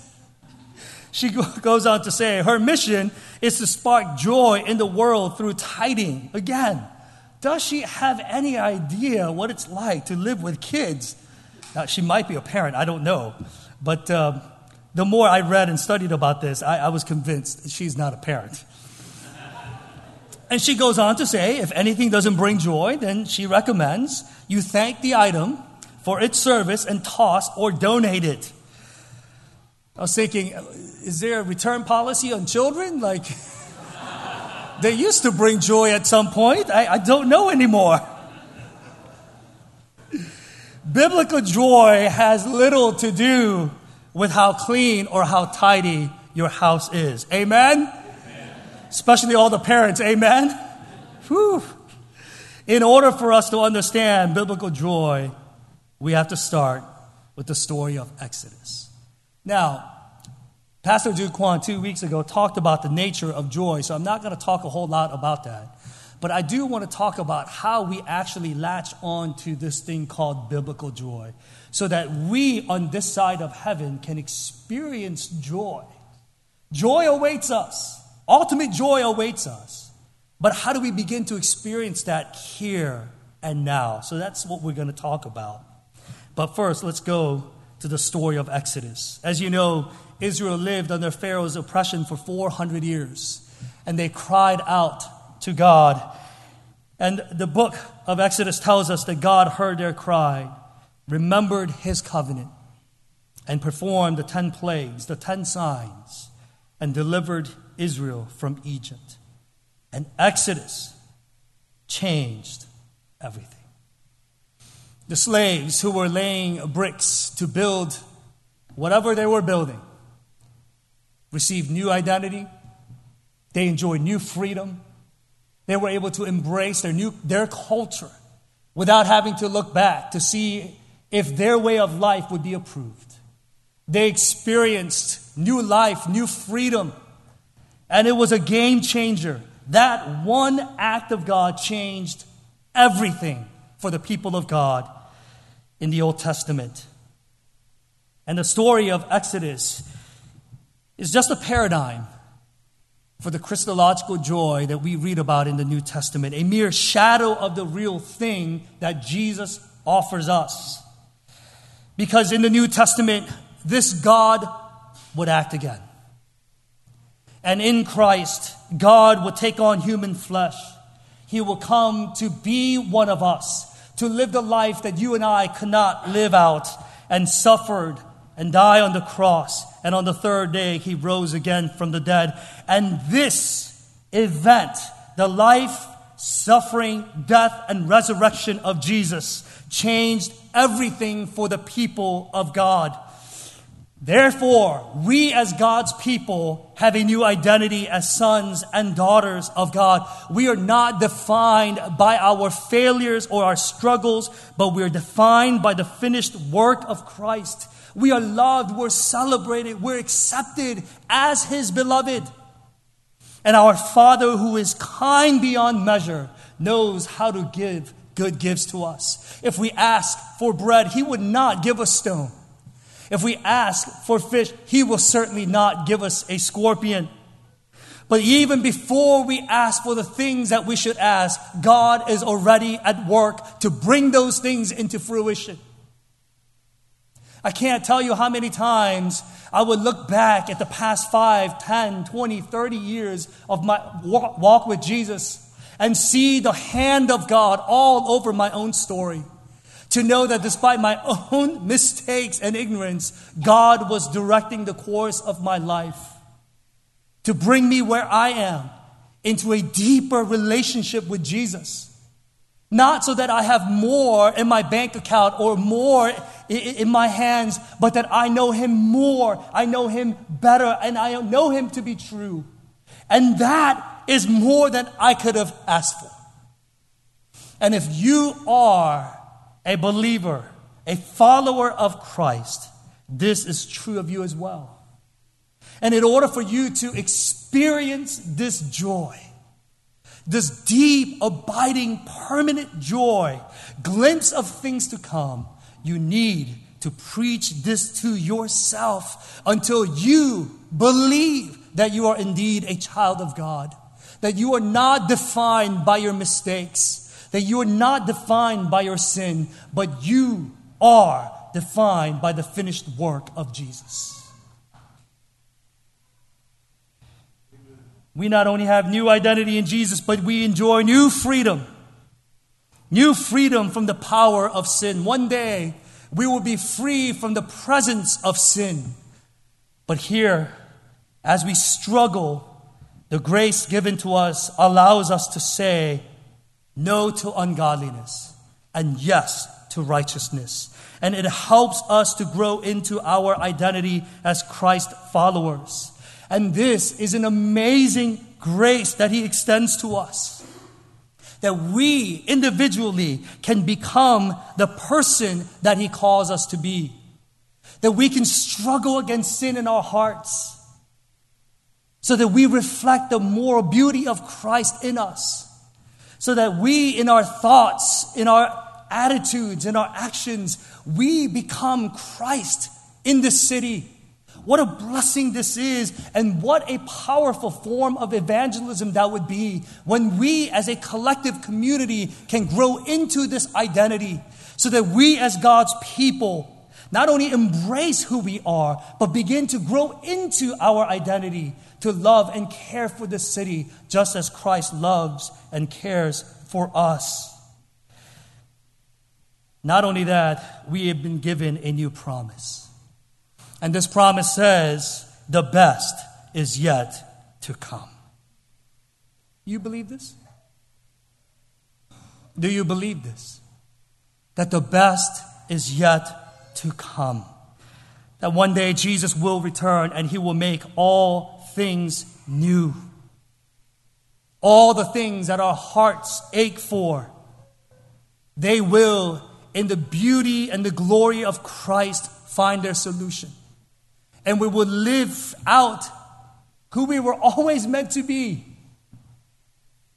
She 1.11 1.29
goes 1.61 1.85
on 1.85 2.01
to 2.03 2.11
say, 2.11 2.41
her 2.41 2.57
mission 2.57 3.11
is 3.41 3.59
to 3.59 3.67
spark 3.67 4.17
joy 4.17 4.63
in 4.65 4.77
the 4.77 4.85
world 4.85 5.37
through 5.37 5.53
tidying. 5.53 6.31
Again, 6.33 6.81
does 7.41 7.63
she 7.63 7.81
have 7.81 8.19
any 8.27 8.57
idea 8.57 9.31
what 9.31 9.51
it's 9.51 9.69
like 9.69 10.05
to 10.05 10.15
live 10.15 10.41
with 10.41 10.61
kids? 10.61 11.15
Now, 11.75 11.85
she 11.85 12.01
might 12.01 12.27
be 12.27 12.35
a 12.35 12.41
parent, 12.41 12.75
I 12.75 12.85
don't 12.85 13.03
know. 13.03 13.35
But 13.81 14.09
uh, 14.09 14.39
the 14.95 15.05
more 15.05 15.27
I 15.27 15.41
read 15.41 15.69
and 15.69 15.79
studied 15.79 16.11
about 16.11 16.41
this, 16.41 16.61
I, 16.61 16.77
I 16.77 16.89
was 16.89 17.03
convinced 17.03 17.69
she's 17.69 17.97
not 17.97 18.13
a 18.13 18.17
parent. 18.17 18.63
And 20.49 20.61
she 20.61 20.75
goes 20.75 20.99
on 20.99 21.15
to 21.15 21.25
say 21.25 21.57
if 21.57 21.71
anything 21.71 22.11
doesn't 22.11 22.35
bring 22.35 22.59
joy, 22.59 22.97
then 22.97 23.25
she 23.25 23.47
recommends 23.47 24.23
you 24.47 24.61
thank 24.61 25.01
the 25.01 25.15
item 25.15 25.57
for 26.03 26.21
its 26.21 26.37
service 26.37 26.85
and 26.85 27.03
toss 27.03 27.49
or 27.57 27.71
donate 27.71 28.23
it. 28.23 28.51
I 29.95 30.01
was 30.01 30.13
thinking, 30.13 30.53
is 31.03 31.19
there 31.19 31.39
a 31.39 31.43
return 31.43 31.85
policy 31.85 32.33
on 32.33 32.45
children? 32.45 32.99
Like, 32.99 33.23
they 34.81 34.91
used 34.91 35.23
to 35.23 35.31
bring 35.31 35.59
joy 35.59 35.91
at 35.91 36.05
some 36.05 36.29
point. 36.29 36.69
I, 36.69 36.85
I 36.85 36.97
don't 36.99 37.29
know 37.29 37.49
anymore. 37.49 37.99
Biblical 40.91 41.41
joy 41.41 42.09
has 42.09 42.45
little 42.45 42.93
to 42.93 43.11
do 43.11 43.71
with 44.13 44.31
how 44.31 44.53
clean 44.53 45.07
or 45.07 45.23
how 45.23 45.45
tidy 45.45 46.11
your 46.33 46.49
house 46.49 46.93
is. 46.93 47.25
Amen? 47.31 47.91
especially 48.93 49.33
all 49.33 49.49
the 49.49 49.59
parents. 49.59 49.99
Amen? 49.99 50.49
Whew. 51.27 51.63
In 52.67 52.83
order 52.83 53.11
for 53.11 53.33
us 53.33 53.49
to 53.49 53.59
understand 53.59 54.35
biblical 54.35 54.69
joy, 54.69 55.31
we 55.99 56.11
have 56.11 56.27
to 56.27 56.37
start 56.37 56.83
with 57.35 57.47
the 57.47 57.55
story 57.55 57.97
of 57.97 58.11
Exodus. 58.21 58.91
Now, 59.43 59.91
Pastor 60.83 61.11
Duke 61.11 61.33
Kwon 61.33 61.65
two 61.65 61.81
weeks 61.81 62.03
ago 62.03 62.21
talked 62.21 62.57
about 62.57 62.83
the 62.83 62.89
nature 62.89 63.31
of 63.31 63.49
joy, 63.49 63.81
so 63.81 63.95
I'm 63.95 64.03
not 64.03 64.21
going 64.21 64.35
to 64.37 64.45
talk 64.45 64.63
a 64.63 64.69
whole 64.69 64.87
lot 64.87 65.11
about 65.11 65.45
that. 65.45 65.79
But 66.21 66.29
I 66.29 66.43
do 66.43 66.67
want 66.67 66.89
to 66.89 66.97
talk 66.97 67.17
about 67.17 67.49
how 67.49 67.83
we 67.83 68.01
actually 68.07 68.53
latch 68.53 68.93
on 69.01 69.35
to 69.37 69.55
this 69.55 69.79
thing 69.79 70.05
called 70.05 70.49
biblical 70.49 70.91
joy 70.91 71.33
so 71.73 71.87
that 71.87 72.11
we 72.11 72.65
on 72.67 72.91
this 72.91 73.11
side 73.11 73.41
of 73.41 73.51
heaven 73.51 73.97
can 73.97 74.19
experience 74.19 75.27
joy. 75.27 75.83
Joy 76.71 77.07
awaits 77.07 77.49
us. 77.49 77.99
Ultimate 78.29 78.71
joy 78.71 79.01
awaits 79.01 79.47
us. 79.47 79.91
But 80.39 80.53
how 80.53 80.71
do 80.71 80.79
we 80.79 80.91
begin 80.91 81.25
to 81.25 81.35
experience 81.35 82.03
that 82.03 82.35
here 82.35 83.09
and 83.41 83.65
now? 83.65 84.01
So 84.01 84.19
that's 84.19 84.45
what 84.45 84.61
we're 84.61 84.73
going 84.73 84.87
to 84.87 84.93
talk 84.93 85.25
about. 85.25 85.61
But 86.35 86.55
first, 86.55 86.83
let's 86.83 86.99
go 86.99 87.51
to 87.79 87.87
the 87.87 87.97
story 87.97 88.37
of 88.37 88.49
Exodus. 88.49 89.19
As 89.23 89.41
you 89.41 89.49
know, 89.49 89.91
Israel 90.21 90.57
lived 90.57 90.91
under 90.91 91.09
Pharaoh's 91.09 91.55
oppression 91.55 92.05
for 92.05 92.17
400 92.17 92.83
years, 92.83 93.49
and 93.87 93.97
they 93.97 94.09
cried 94.09 94.61
out 94.67 95.41
to 95.41 95.53
God. 95.53 95.99
And 96.99 97.23
the 97.31 97.47
book 97.47 97.73
of 98.05 98.19
Exodus 98.19 98.59
tells 98.59 98.91
us 98.91 99.05
that 99.05 99.21
God 99.21 99.47
heard 99.47 99.79
their 99.79 99.91
cry, 99.93 100.51
remembered 101.07 101.71
his 101.71 102.01
covenant, 102.01 102.49
and 103.47 103.61
performed 103.61 104.17
the 104.17 104.23
10 104.23 104.51
plagues, 104.51 105.05
the 105.05 105.15
10 105.15 105.45
signs, 105.45 106.29
and 106.79 106.93
delivered 106.93 107.49
Israel 107.77 108.27
from 108.37 108.61
Egypt. 108.63 109.17
And 109.91 110.05
Exodus 110.17 110.93
changed 111.87 112.65
everything. 113.21 113.59
The 115.07 115.15
slaves 115.15 115.81
who 115.81 115.91
were 115.91 116.07
laying 116.07 116.65
bricks 116.67 117.29
to 117.31 117.47
build 117.47 117.99
whatever 118.75 119.13
they 119.13 119.25
were 119.25 119.41
building 119.41 119.79
received 121.31 121.69
new 121.69 121.91
identity. 121.91 122.47
They 123.53 123.67
enjoyed 123.67 124.01
new 124.01 124.19
freedom. 124.19 124.81
They 125.65 125.75
were 125.75 125.89
able 125.89 126.11
to 126.11 126.23
embrace 126.23 126.81
their 126.81 126.93
new 126.93 127.13
their 127.23 127.47
culture 127.47 128.11
without 128.73 129.05
having 129.05 129.35
to 129.37 129.47
look 129.47 129.73
back 129.73 130.11
to 130.11 130.19
see 130.19 130.79
if 131.13 131.37
their 131.37 131.59
way 131.59 131.77
of 131.77 131.99
life 131.99 132.31
would 132.31 132.41
be 132.41 132.55
approved. 132.55 133.13
They 133.87 134.09
experienced 134.09 135.37
new 135.37 135.61
life, 135.61 136.09
new 136.09 136.25
freedom, 136.25 136.91
and 137.87 138.07
it 138.07 138.13
was 138.13 138.31
a 138.31 138.39
game 138.39 138.81
changer. 138.81 139.39
That 139.69 140.25
one 140.25 140.59
act 140.79 141.11
of 141.11 141.25
God 141.25 141.57
changed 141.57 142.25
everything 142.73 143.45
for 143.77 143.91
the 143.91 143.99
people 143.99 144.35
of 144.35 144.47
God 144.47 144.89
in 145.79 145.91
the 145.91 146.01
Old 146.01 146.17
Testament. 146.17 146.87
And 148.25 148.39
the 148.39 148.43
story 148.43 148.89
of 148.89 149.05
Exodus 149.11 149.87
is 150.97 151.11
just 151.11 151.29
a 151.29 151.35
paradigm 151.35 152.07
for 153.21 153.29
the 153.29 153.39
Christological 153.39 154.17
joy 154.17 154.65
that 154.67 154.79
we 154.79 154.95
read 154.95 155.19
about 155.19 155.47
in 155.47 155.57
the 155.57 155.65
New 155.65 155.81
Testament, 155.81 156.33
a 156.33 156.43
mere 156.43 156.71
shadow 156.71 157.35
of 157.35 157.55
the 157.55 157.65
real 157.67 157.99
thing 157.99 158.67
that 158.79 159.03
Jesus 159.03 159.59
offers 159.85 160.27
us. 160.27 160.82
Because 161.97 162.31
in 162.31 162.41
the 162.41 162.49
New 162.49 162.67
Testament, 162.67 163.27
this 163.63 163.93
God 163.93 164.47
would 165.15 165.29
act 165.29 165.53
again. 165.53 165.79
And 167.43 167.61
in 167.61 167.85
Christ, 167.85 168.55
God 168.77 169.23
will 169.23 169.31
take 169.31 169.59
on 169.59 169.81
human 169.81 170.15
flesh. 170.15 170.55
He 171.27 171.41
will 171.41 171.57
come 171.57 172.13
to 172.17 172.29
be 172.29 172.77
one 172.77 173.09
of 173.09 173.21
us, 173.21 173.69
to 173.97 174.07
live 174.07 174.31
the 174.31 174.41
life 174.41 174.83
that 174.83 174.97
you 174.97 175.13
and 175.15 175.23
I 175.23 175.47
could 175.47 175.69
not 175.69 176.09
live 176.09 176.33
out, 176.33 176.67
and 177.09 177.27
suffered 177.27 177.97
and 178.37 178.51
die 178.51 178.79
on 178.79 178.93
the 178.93 179.01
cross. 179.01 179.65
And 179.83 179.93
on 179.93 180.05
the 180.05 180.13
third 180.13 180.51
day, 180.51 180.77
he 180.77 180.95
rose 180.95 181.33
again 181.33 181.69
from 181.69 181.91
the 181.91 181.99
dead. 181.99 182.39
And 182.67 182.99
this 183.09 183.69
event, 184.11 184.77
the 185.17 185.27
life, 185.27 185.85
suffering, 186.17 187.05
death, 187.27 187.65
and 187.67 187.89
resurrection 187.89 188.59
of 188.59 188.81
Jesus, 188.81 189.43
changed 189.69 190.31
everything 190.53 191.27
for 191.27 191.49
the 191.49 191.57
people 191.57 192.29
of 192.33 192.53
God. 192.53 192.97
Therefore, 194.03 194.91
we 194.97 195.31
as 195.31 195.53
God's 195.53 195.93
people 195.93 196.73
have 196.75 196.93
a 196.97 197.03
new 197.05 197.23
identity 197.23 197.87
as 197.87 198.13
sons 198.13 198.65
and 198.73 198.97
daughters 198.97 199.49
of 199.55 199.71
God. 199.71 200.05
We 200.29 200.49
are 200.49 200.57
not 200.57 200.99
defined 200.99 201.79
by 201.97 202.17
our 202.17 202.49
failures 202.49 203.27
or 203.27 203.45
our 203.45 203.55
struggles, 203.55 204.29
but 204.57 204.73
we 204.73 204.83
are 204.83 204.89
defined 204.89 205.61
by 205.61 205.73
the 205.73 205.85
finished 205.85 206.35
work 206.35 206.83
of 206.85 207.05
Christ. 207.05 207.69
We 207.95 208.11
are 208.11 208.19
loved, 208.19 208.75
we're 208.75 208.89
celebrated, 208.89 209.81
we're 209.81 209.99
accepted 209.99 210.83
as 211.09 211.45
His 211.45 211.71
beloved. 211.71 212.23
And 213.45 213.55
our 213.55 213.77
Father, 213.77 214.35
who 214.35 214.57
is 214.57 214.73
kind 214.73 215.41
beyond 215.41 215.85
measure, 215.85 216.29
knows 216.59 217.05
how 217.05 217.31
to 217.31 217.49
give 217.53 217.93
good 218.15 218.39
gives 218.39 218.65
to 218.67 218.83
us. 218.83 219.39
If 219.43 219.57
we 219.57 219.71
ask 219.71 220.17
for 220.39 220.53
bread, 220.53 220.87
He 220.87 221.03
would 221.03 221.21
not 221.21 221.63
give 221.63 221.79
us 221.79 221.91
stone. 221.91 222.31
If 223.11 223.23
we 223.23 223.37
ask 223.37 224.05
for 224.05 224.19
fish, 224.19 224.53
He 224.65 224.83
will 224.83 224.97
certainly 224.97 225.45
not 225.45 225.85
give 225.85 226.03
us 226.03 226.29
a 226.29 226.37
scorpion. 226.37 227.09
But 228.09 228.21
even 228.21 228.61
before 228.61 229.25
we 229.25 229.39
ask 229.49 229.83
for 229.83 229.95
the 229.95 230.03
things 230.03 230.49
that 230.49 230.65
we 230.65 230.75
should 230.75 230.97
ask, 230.97 231.39
God 231.61 232.09
is 232.09 232.21
already 232.21 232.77
at 232.77 233.07
work 233.07 233.59
to 233.61 233.69
bring 233.69 234.11
those 234.11 234.39
things 234.39 234.71
into 234.71 234.99
fruition. 234.99 235.57
I 237.43 237.51
can't 237.51 237.83
tell 237.83 238.01
you 238.01 238.13
how 238.13 238.29
many 238.29 238.49
times 238.49 239.21
I 239.51 239.63
would 239.63 239.81
look 239.81 240.07
back 240.07 240.49
at 240.49 240.59
the 240.59 240.65
past 240.65 241.11
5, 241.11 241.59
10, 241.59 242.05
20, 242.05 242.41
30 242.41 242.77
years 242.77 243.27
of 243.49 243.65
my 243.65 243.81
walk 244.03 244.67
with 244.67 244.81
Jesus 244.81 245.42
and 245.79 245.95
see 245.95 246.39
the 246.39 246.51
hand 246.51 247.11
of 247.11 247.27
God 247.27 247.59
all 247.65 248.11
over 248.11 248.33
my 248.33 248.51
own 248.51 248.73
story 248.73 249.23
to 249.93 250.01
know 250.01 250.25
that 250.25 250.41
despite 250.41 250.79
my 250.79 250.99
own 251.31 251.67
mistakes 251.67 252.39
and 252.39 252.55
ignorance, 252.55 253.11
God 253.41 253.89
was 253.89 254.11
directing 254.11 254.65
the 254.65 254.73
course 254.73 255.21
of 255.21 255.43
my 255.43 255.57
life 255.57 255.99
to 257.23 257.33
bring 257.33 257.69
me 257.69 257.81
where 257.81 258.05
I 258.05 258.29
am 258.29 258.69
into 259.23 259.53
a 259.53 259.61
deeper 259.61 260.23
relationship 260.23 261.07
with 261.07 261.23
Jesus. 261.23 261.89
Not 262.71 263.03
so 263.03 263.13
that 263.13 263.29
I 263.29 263.43
have 263.43 263.69
more 263.69 264.31
in 264.31 264.47
my 264.47 264.63
bank 264.63 264.95
account 264.95 265.39
or 265.39 265.55
more 265.55 266.11
in 266.49 266.89
my 266.89 267.07
hands, 267.07 267.59
but 267.79 267.93
that 267.93 268.07
I 268.11 268.29
know 268.29 268.51
Him 268.51 268.71
more, 268.71 269.45
I 269.53 269.65
know 269.65 269.87
Him 269.87 270.17
better, 270.27 270.75
and 270.81 270.97
I 270.97 271.21
know 271.21 271.51
Him 271.51 271.69
to 271.71 271.83
be 271.83 271.95
true. 271.95 272.43
And 273.11 273.37
that 273.37 273.92
is 274.07 274.27
more 274.27 274.69
than 274.69 274.87
I 274.99 275.13
could 275.13 275.35
have 275.35 275.55
asked 275.67 275.99
for. 275.99 276.11
And 277.59 277.73
if 277.73 277.87
you 277.89 278.35
are 278.47 279.19
a 279.65 279.75
believer, 279.75 280.49
a 280.85 280.95
follower 280.95 281.71
of 281.71 281.99
Christ, 282.01 282.69
this 283.07 283.45
is 283.45 283.65
true 283.65 283.99
of 283.99 284.09
you 284.09 284.23
as 284.23 284.35
well. 284.35 284.83
And 285.81 285.93
in 285.93 286.03
order 286.03 286.27
for 286.27 286.41
you 286.41 286.69
to 286.71 286.93
experience 286.93 288.17
this 288.17 288.61
joy, 288.61 289.17
this 290.25 290.49
deep, 290.63 291.17
abiding, 291.21 292.01
permanent 292.27 292.79
joy, 292.79 293.39
glimpse 293.81 294.31
of 294.31 294.49
things 294.49 294.87
to 294.89 294.97
come, 294.97 295.47
you 295.83 295.99
need 295.99 296.55
to 296.81 296.91
preach 296.91 297.63
this 297.63 298.01
to 298.01 298.15
yourself 298.15 299.41
until 299.45 299.85
you 299.85 300.59
believe 300.75 301.57
that 301.75 301.93
you 301.93 302.07
are 302.07 302.17
indeed 302.17 302.65
a 302.65 302.75
child 302.75 303.21
of 303.21 303.35
God, 303.35 303.73
that 304.23 304.35
you 304.35 304.55
are 304.55 304.65
not 304.79 305.07
defined 305.07 305.85
by 305.85 305.97
your 305.97 306.13
mistakes 306.13 307.03
that 307.33 307.41
you 307.41 307.59
are 307.59 307.65
not 307.65 308.05
defined 308.05 308.69
by 308.69 308.81
your 308.81 308.97
sin, 308.97 309.47
but 309.73 310.05
you 310.05 310.51
are 310.79 311.31
defined 311.51 312.21
by 312.21 312.31
the 312.31 312.43
finished 312.43 312.87
work 312.89 313.27
of 313.35 313.51
Jesus. 313.51 314.31
We 318.15 318.29
not 318.29 318.45
only 318.45 318.65
have 318.65 318.87
new 318.87 319.09
identity 319.09 319.57
in 319.57 319.65
Jesus, 319.65 319.99
but 319.99 320.19
we 320.19 320.45
enjoy 320.45 320.83
new 320.83 321.09
freedom. 321.09 321.65
New 322.91 323.15
freedom 323.15 323.71
from 323.71 323.87
the 323.87 323.95
power 323.95 324.47
of 324.47 324.67
sin. 324.67 325.03
One 325.03 325.27
day, 325.27 325.73
we 326.13 326.27
will 326.27 326.39
be 326.39 326.55
free 326.55 327.13
from 327.13 327.33
the 327.33 327.41
presence 327.41 328.23
of 328.23 328.37
sin. 328.37 328.93
But 329.87 329.97
here, 329.97 330.53
as 331.23 331.43
we 331.43 331.55
struggle, 331.55 332.52
the 333.13 333.19
grace 333.19 333.67
given 333.67 333.95
to 333.95 334.15
us 334.15 334.49
allows 334.57 335.11
us 335.11 335.27
to 335.27 335.39
say, 335.39 336.01
no 336.75 337.11
to 337.11 337.31
ungodliness, 337.31 338.33
and 338.73 338.99
yes 338.99 339.47
to 339.69 339.83
righteousness. 339.83 340.75
And 340.99 341.13
it 341.13 341.27
helps 341.27 341.83
us 341.89 342.15
to 342.15 342.25
grow 342.25 342.61
into 342.61 342.99
our 343.01 343.37
identity 343.37 344.03
as 344.23 344.41
Christ 344.41 344.91
followers. 345.11 345.91
And 346.27 346.55
this 346.55 346.99
is 346.99 347.13
an 347.13 347.23
amazing 347.23 348.25
grace 348.39 348.95
that 348.95 349.11
He 349.11 349.23
extends 349.23 349.77
to 349.81 349.95
us. 349.95 350.43
That 351.41 351.53
we 351.55 352.15
individually 352.25 353.19
can 353.43 353.61
become 353.61 354.35
the 354.57 354.65
person 354.65 355.45
that 355.61 355.77
He 355.77 355.87
calls 355.87 356.31
us 356.31 356.47
to 356.47 356.57
be. 356.57 356.91
That 357.81 357.91
we 357.91 358.09
can 358.09 358.25
struggle 358.25 358.97
against 358.97 359.37
sin 359.37 359.55
in 359.55 359.67
our 359.67 359.83
hearts. 359.83 360.62
So 362.03 362.15
that 362.17 362.27
we 362.27 362.45
reflect 362.45 363.09
the 363.09 363.19
moral 363.19 363.63
beauty 363.63 364.07
of 364.07 364.27
Christ 364.27 364.83
in 364.83 364.97
us. 364.97 365.49
So 366.19 366.35
that 366.35 366.57
we, 366.57 366.91
in 366.91 367.09
our 367.09 367.23
thoughts, 367.23 368.15
in 368.15 368.27
our 368.27 368.61
attitudes, 368.91 369.65
in 369.65 369.75
our 369.75 369.91
actions, 369.95 370.57
we 370.85 371.27
become 371.27 371.89
Christ 371.89 372.69
in 373.03 373.21
this 373.21 373.41
city. 373.41 373.89
What 374.43 374.59
a 374.59 374.65
blessing 374.65 375.31
this 375.31 375.55
is, 375.55 375.93
and 376.13 376.41
what 376.41 376.69
a 376.69 376.77
powerful 376.79 377.49
form 377.49 377.95
of 377.95 378.13
evangelism 378.13 378.91
that 378.93 379.09
would 379.09 379.25
be 379.25 379.63
when 379.85 380.17
we, 380.17 380.49
as 380.49 380.67
a 380.67 380.75
collective 380.75 381.41
community, 381.41 382.11
can 382.27 382.45
grow 382.45 382.83
into 382.83 383.27
this 383.27 383.53
identity. 383.55 384.21
So 384.57 384.69
that 384.69 384.87
we, 384.87 385.17
as 385.17 385.37
God's 385.37 385.73
people, 385.81 386.49
not 386.91 387.07
only 387.07 387.31
embrace 387.31 388.03
who 388.03 388.19
we 388.19 388.41
are, 388.45 388.83
but 388.99 389.07
begin 389.07 389.47
to 389.47 389.59
grow 389.59 389.99
into 390.03 390.53
our 390.59 390.85
identity 390.85 391.55
to 391.83 391.91
love 391.91 392.31
and 392.33 392.49
care 392.49 392.87
for 392.87 393.05
the 393.05 393.19
city 393.19 393.67
just 393.89 394.15
as 394.15 394.29
Christ 394.29 394.73
loves 394.73 395.29
and 395.51 395.69
cares 395.69 396.23
for 396.47 396.71
us. 396.73 397.29
Not 399.65 399.83
only 399.83 400.05
that, 400.05 400.63
we 400.69 400.87
have 400.87 401.03
been 401.03 401.19
given 401.19 401.57
a 401.61 401.73
new 401.73 401.89
promise. 401.89 402.69
And 403.61 403.75
this 403.75 403.85
promise 403.85 404.33
says, 404.33 405.05
the 405.27 405.41
best 405.41 405.93
is 406.33 406.57
yet 406.57 407.41
to 407.41 407.53
come. 407.53 407.89
You 409.43 409.59
believe 409.59 409.89
this? 409.89 410.13
Do 412.39 412.49
you 412.49 412.63
believe 412.63 413.03
this? 413.03 413.41
That 414.35 414.51
the 414.51 414.61
best 414.61 415.21
is 415.49 415.77
yet 415.77 416.55
to 416.55 416.71
come. 416.71 417.25
That 418.21 418.31
one 418.31 418.53
day 418.53 418.71
Jesus 418.71 419.17
will 419.17 419.41
return 419.41 419.91
and 419.93 420.07
he 420.07 420.17
will 420.17 420.33
make 420.33 420.63
all 420.77 421.42
things 421.53 422.05
new. 422.27 422.73
All 424.41 424.73
the 424.73 424.85
things 424.85 425.27
that 425.27 425.39
our 425.39 425.55
hearts 425.55 426.21
ache 426.33 426.59
for, 426.59 427.09
they 428.35 428.59
will, 428.59 429.21
in 429.53 429.67
the 429.67 429.77
beauty 429.77 430.49
and 430.49 430.65
the 430.65 430.71
glory 430.71 431.23
of 431.23 431.43
Christ, 431.43 432.11
find 432.29 432.61
their 432.61 432.73
solution. 432.73 433.29
And 434.25 434.39
we 434.39 434.47
will 434.47 434.67
live 434.67 435.35
out 435.45 435.85
who 436.73 436.85
we 436.85 436.99
were 436.99 437.15
always 437.15 437.67
meant 437.67 437.91
to 437.91 438.03
be. 438.03 438.45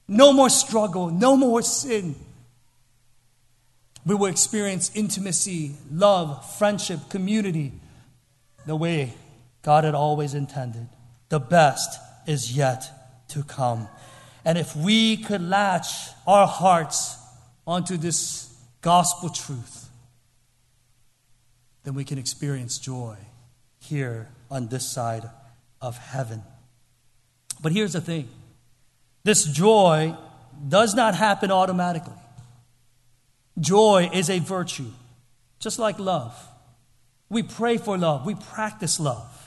No 0.09 0.33
more 0.33 0.51
struggle, 0.51 1.11
no 1.11 1.37
more 1.37 1.63
sin. 1.63 2.15
We 4.05 4.15
will 4.15 4.27
experience 4.27 4.93
intimacy, 4.95 5.75
love, 5.91 6.57
friendship, 6.59 7.09
community 7.09 7.73
the 8.67 8.77
way 8.77 9.15
God 9.63 9.83
had 9.83 9.95
always 9.95 10.35
intended. 10.35 10.89
The 11.29 11.41
best 11.41 11.99
is 12.27 12.57
yet 12.57 13.29
to 13.29 13.43
come. 13.43 13.89
And 14.45 14.57
if 14.57 14.77
we 14.77 15.17
could 15.17 15.43
latch 15.43 16.11
our 16.27 16.47
hearts 16.47 17.17
onto 17.67 17.97
this 17.97 18.55
gospel 18.81 19.29
truth, 19.29 19.89
then 21.83 21.95
we 21.95 22.05
can 22.05 22.19
experience 22.19 22.79
joy 22.79 23.17
here 23.81 24.29
on 24.51 24.69
this 24.69 24.87
side 24.87 25.29
of 25.81 25.99
heaven. 25.99 26.43
But 27.61 27.73
here's 27.73 27.93
the 27.93 28.01
thing 28.01 28.29
this 29.25 29.45
joy 29.45 30.17
does 30.69 30.95
not 30.95 31.15
happen 31.15 31.51
automatically. 31.51 32.15
Joy 33.59 34.11
is 34.13 34.31
a 34.31 34.39
virtue, 34.39 34.91
just 35.59 35.79
like 35.79 35.99
love. 35.99 36.37
We 37.29 37.43
pray 37.43 37.79
for 37.79 37.99
love, 37.99 38.25
we 38.25 38.35
practice 38.35 39.01
love. 39.01 39.46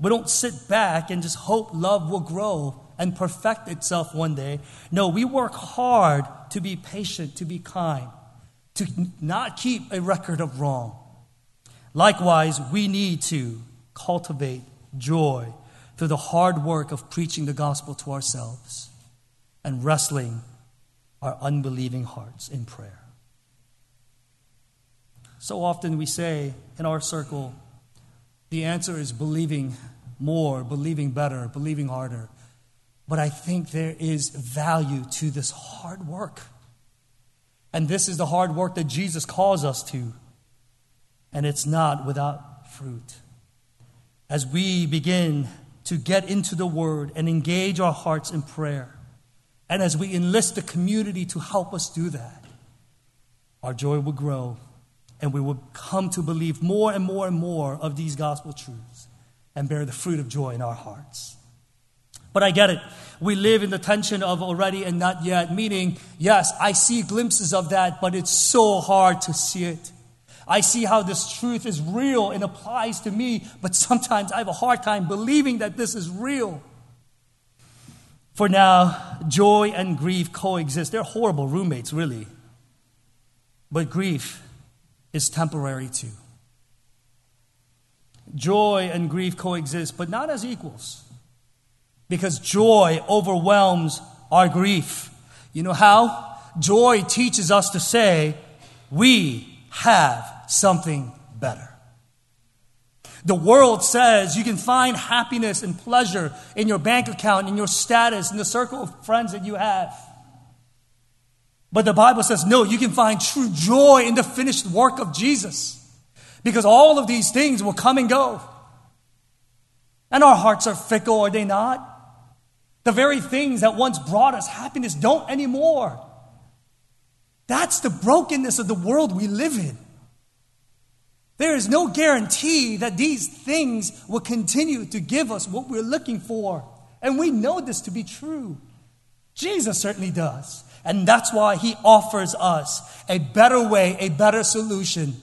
We 0.00 0.10
don't 0.10 0.28
sit 0.28 0.68
back 0.68 1.10
and 1.10 1.22
just 1.22 1.36
hope 1.36 1.70
love 1.72 2.10
will 2.10 2.20
grow 2.20 2.80
and 2.98 3.16
perfect 3.16 3.68
itself 3.68 4.14
one 4.14 4.34
day. 4.34 4.60
No, 4.90 5.08
we 5.08 5.24
work 5.24 5.54
hard 5.54 6.24
to 6.50 6.60
be 6.60 6.76
patient, 6.76 7.36
to 7.36 7.44
be 7.44 7.58
kind, 7.58 8.08
to 8.74 8.86
not 9.20 9.56
keep 9.56 9.92
a 9.92 10.00
record 10.00 10.40
of 10.40 10.60
wrong. 10.60 10.98
Likewise, 11.92 12.60
we 12.72 12.88
need 12.88 13.22
to 13.22 13.60
cultivate 13.94 14.62
joy 14.98 15.46
through 15.96 16.08
the 16.08 16.16
hard 16.16 16.64
work 16.64 16.90
of 16.90 17.08
preaching 17.10 17.46
the 17.46 17.52
gospel 17.52 17.94
to 17.94 18.12
ourselves 18.12 18.90
and 19.62 19.84
wrestling 19.84 20.42
our 21.22 21.38
unbelieving 21.40 22.04
hearts 22.04 22.48
in 22.48 22.64
prayer. 22.64 23.00
So 25.38 25.62
often 25.62 25.98
we 25.98 26.06
say 26.06 26.54
in 26.78 26.86
our 26.86 27.00
circle, 27.00 27.54
the 28.54 28.64
answer 28.66 28.96
is 28.96 29.10
believing 29.10 29.74
more, 30.20 30.62
believing 30.62 31.10
better, 31.10 31.50
believing 31.52 31.88
harder. 31.88 32.28
But 33.08 33.18
I 33.18 33.28
think 33.28 33.72
there 33.72 33.96
is 33.98 34.28
value 34.28 35.02
to 35.14 35.30
this 35.32 35.50
hard 35.50 36.06
work. 36.06 36.40
And 37.72 37.88
this 37.88 38.08
is 38.08 38.16
the 38.16 38.26
hard 38.26 38.54
work 38.54 38.76
that 38.76 38.84
Jesus 38.84 39.24
calls 39.24 39.64
us 39.64 39.82
to. 39.90 40.12
And 41.32 41.44
it's 41.44 41.66
not 41.66 42.06
without 42.06 42.72
fruit. 42.72 43.16
As 44.30 44.46
we 44.46 44.86
begin 44.86 45.48
to 45.86 45.96
get 45.96 46.30
into 46.30 46.54
the 46.54 46.66
Word 46.66 47.10
and 47.16 47.28
engage 47.28 47.80
our 47.80 47.92
hearts 47.92 48.30
in 48.30 48.42
prayer, 48.42 48.94
and 49.68 49.82
as 49.82 49.96
we 49.96 50.14
enlist 50.14 50.54
the 50.54 50.62
community 50.62 51.26
to 51.26 51.40
help 51.40 51.74
us 51.74 51.90
do 51.90 52.08
that, 52.10 52.44
our 53.64 53.74
joy 53.74 53.98
will 53.98 54.12
grow 54.12 54.58
and 55.20 55.32
we 55.32 55.40
will 55.40 55.62
come 55.72 56.10
to 56.10 56.22
believe 56.22 56.62
more 56.62 56.92
and 56.92 57.04
more 57.04 57.26
and 57.26 57.36
more 57.36 57.78
of 57.80 57.96
these 57.96 58.16
gospel 58.16 58.52
truths 58.52 59.08
and 59.54 59.68
bear 59.68 59.84
the 59.84 59.92
fruit 59.92 60.20
of 60.20 60.28
joy 60.28 60.50
in 60.50 60.62
our 60.62 60.74
hearts. 60.74 61.36
But 62.32 62.42
I 62.42 62.50
get 62.50 62.70
it. 62.70 62.80
We 63.20 63.36
live 63.36 63.62
in 63.62 63.70
the 63.70 63.78
tension 63.78 64.22
of 64.22 64.42
already 64.42 64.84
and 64.84 64.98
not 64.98 65.24
yet, 65.24 65.54
meaning, 65.54 65.98
yes, 66.18 66.52
I 66.60 66.72
see 66.72 67.02
glimpses 67.02 67.54
of 67.54 67.70
that, 67.70 68.00
but 68.00 68.14
it's 68.14 68.30
so 68.30 68.80
hard 68.80 69.20
to 69.22 69.32
see 69.32 69.64
it. 69.64 69.92
I 70.46 70.60
see 70.60 70.84
how 70.84 71.02
this 71.02 71.32
truth 71.38 71.64
is 71.64 71.80
real 71.80 72.30
and 72.30 72.42
applies 72.42 73.00
to 73.02 73.10
me, 73.10 73.46
but 73.62 73.74
sometimes 73.74 74.32
I 74.32 74.38
have 74.38 74.48
a 74.48 74.52
hard 74.52 74.82
time 74.82 75.08
believing 75.08 75.58
that 75.58 75.76
this 75.76 75.94
is 75.94 76.10
real. 76.10 76.60
For 78.34 78.48
now, 78.48 79.20
joy 79.28 79.68
and 79.68 79.96
grief 79.96 80.32
coexist. 80.32 80.90
They're 80.90 81.04
horrible 81.04 81.46
roommates, 81.46 81.92
really. 81.92 82.26
But 83.70 83.90
grief 83.90 84.42
is 85.14 85.30
temporary 85.30 85.88
too. 85.88 86.10
Joy 88.34 88.90
and 88.92 89.08
grief 89.08 89.36
coexist, 89.36 89.96
but 89.96 90.10
not 90.10 90.28
as 90.28 90.44
equals. 90.44 91.04
Because 92.08 92.38
joy 92.38 93.00
overwhelms 93.08 94.02
our 94.30 94.48
grief. 94.48 95.10
You 95.52 95.62
know 95.62 95.72
how? 95.72 96.36
Joy 96.58 97.02
teaches 97.02 97.50
us 97.50 97.70
to 97.70 97.80
say, 97.80 98.34
we 98.90 99.58
have 99.70 100.44
something 100.48 101.12
better. 101.38 101.70
The 103.24 103.34
world 103.34 103.82
says 103.82 104.36
you 104.36 104.44
can 104.44 104.56
find 104.56 104.96
happiness 104.96 105.62
and 105.62 105.78
pleasure 105.78 106.34
in 106.56 106.68
your 106.68 106.78
bank 106.78 107.08
account, 107.08 107.48
in 107.48 107.56
your 107.56 107.68
status, 107.68 108.30
in 108.30 108.36
the 108.36 108.44
circle 108.44 108.82
of 108.82 109.06
friends 109.06 109.32
that 109.32 109.46
you 109.46 109.54
have. 109.54 109.94
But 111.74 111.84
the 111.84 111.92
Bible 111.92 112.22
says, 112.22 112.46
no, 112.46 112.62
you 112.62 112.78
can 112.78 112.92
find 112.92 113.20
true 113.20 113.48
joy 113.52 114.04
in 114.06 114.14
the 114.14 114.22
finished 114.22 114.64
work 114.64 115.00
of 115.00 115.12
Jesus. 115.12 115.80
Because 116.44 116.64
all 116.64 117.00
of 117.00 117.08
these 117.08 117.32
things 117.32 117.64
will 117.64 117.72
come 117.72 117.98
and 117.98 118.08
go. 118.08 118.40
And 120.08 120.22
our 120.22 120.36
hearts 120.36 120.68
are 120.68 120.76
fickle, 120.76 121.22
are 121.22 121.30
they 121.30 121.44
not? 121.44 121.90
The 122.84 122.92
very 122.92 123.20
things 123.20 123.62
that 123.62 123.74
once 123.74 123.98
brought 123.98 124.34
us 124.34 124.46
happiness 124.46 124.94
don't 124.94 125.28
anymore. 125.28 126.00
That's 127.48 127.80
the 127.80 127.90
brokenness 127.90 128.60
of 128.60 128.68
the 128.68 128.74
world 128.74 129.14
we 129.14 129.26
live 129.26 129.58
in. 129.58 129.76
There 131.38 131.56
is 131.56 131.68
no 131.68 131.88
guarantee 131.88 132.76
that 132.76 132.96
these 132.96 133.26
things 133.26 134.04
will 134.08 134.20
continue 134.20 134.84
to 134.86 135.00
give 135.00 135.32
us 135.32 135.48
what 135.48 135.68
we're 135.68 135.82
looking 135.82 136.20
for. 136.20 136.64
And 137.02 137.18
we 137.18 137.32
know 137.32 137.60
this 137.60 137.80
to 137.82 137.90
be 137.90 138.04
true. 138.04 138.58
Jesus 139.34 139.80
certainly 139.80 140.12
does. 140.12 140.62
And 140.84 141.08
that's 141.08 141.32
why 141.32 141.56
he 141.56 141.76
offers 141.84 142.34
us 142.34 142.82
a 143.08 143.18
better 143.18 143.68
way, 143.68 143.96
a 144.00 144.10
better 144.10 144.44
solution. 144.44 145.14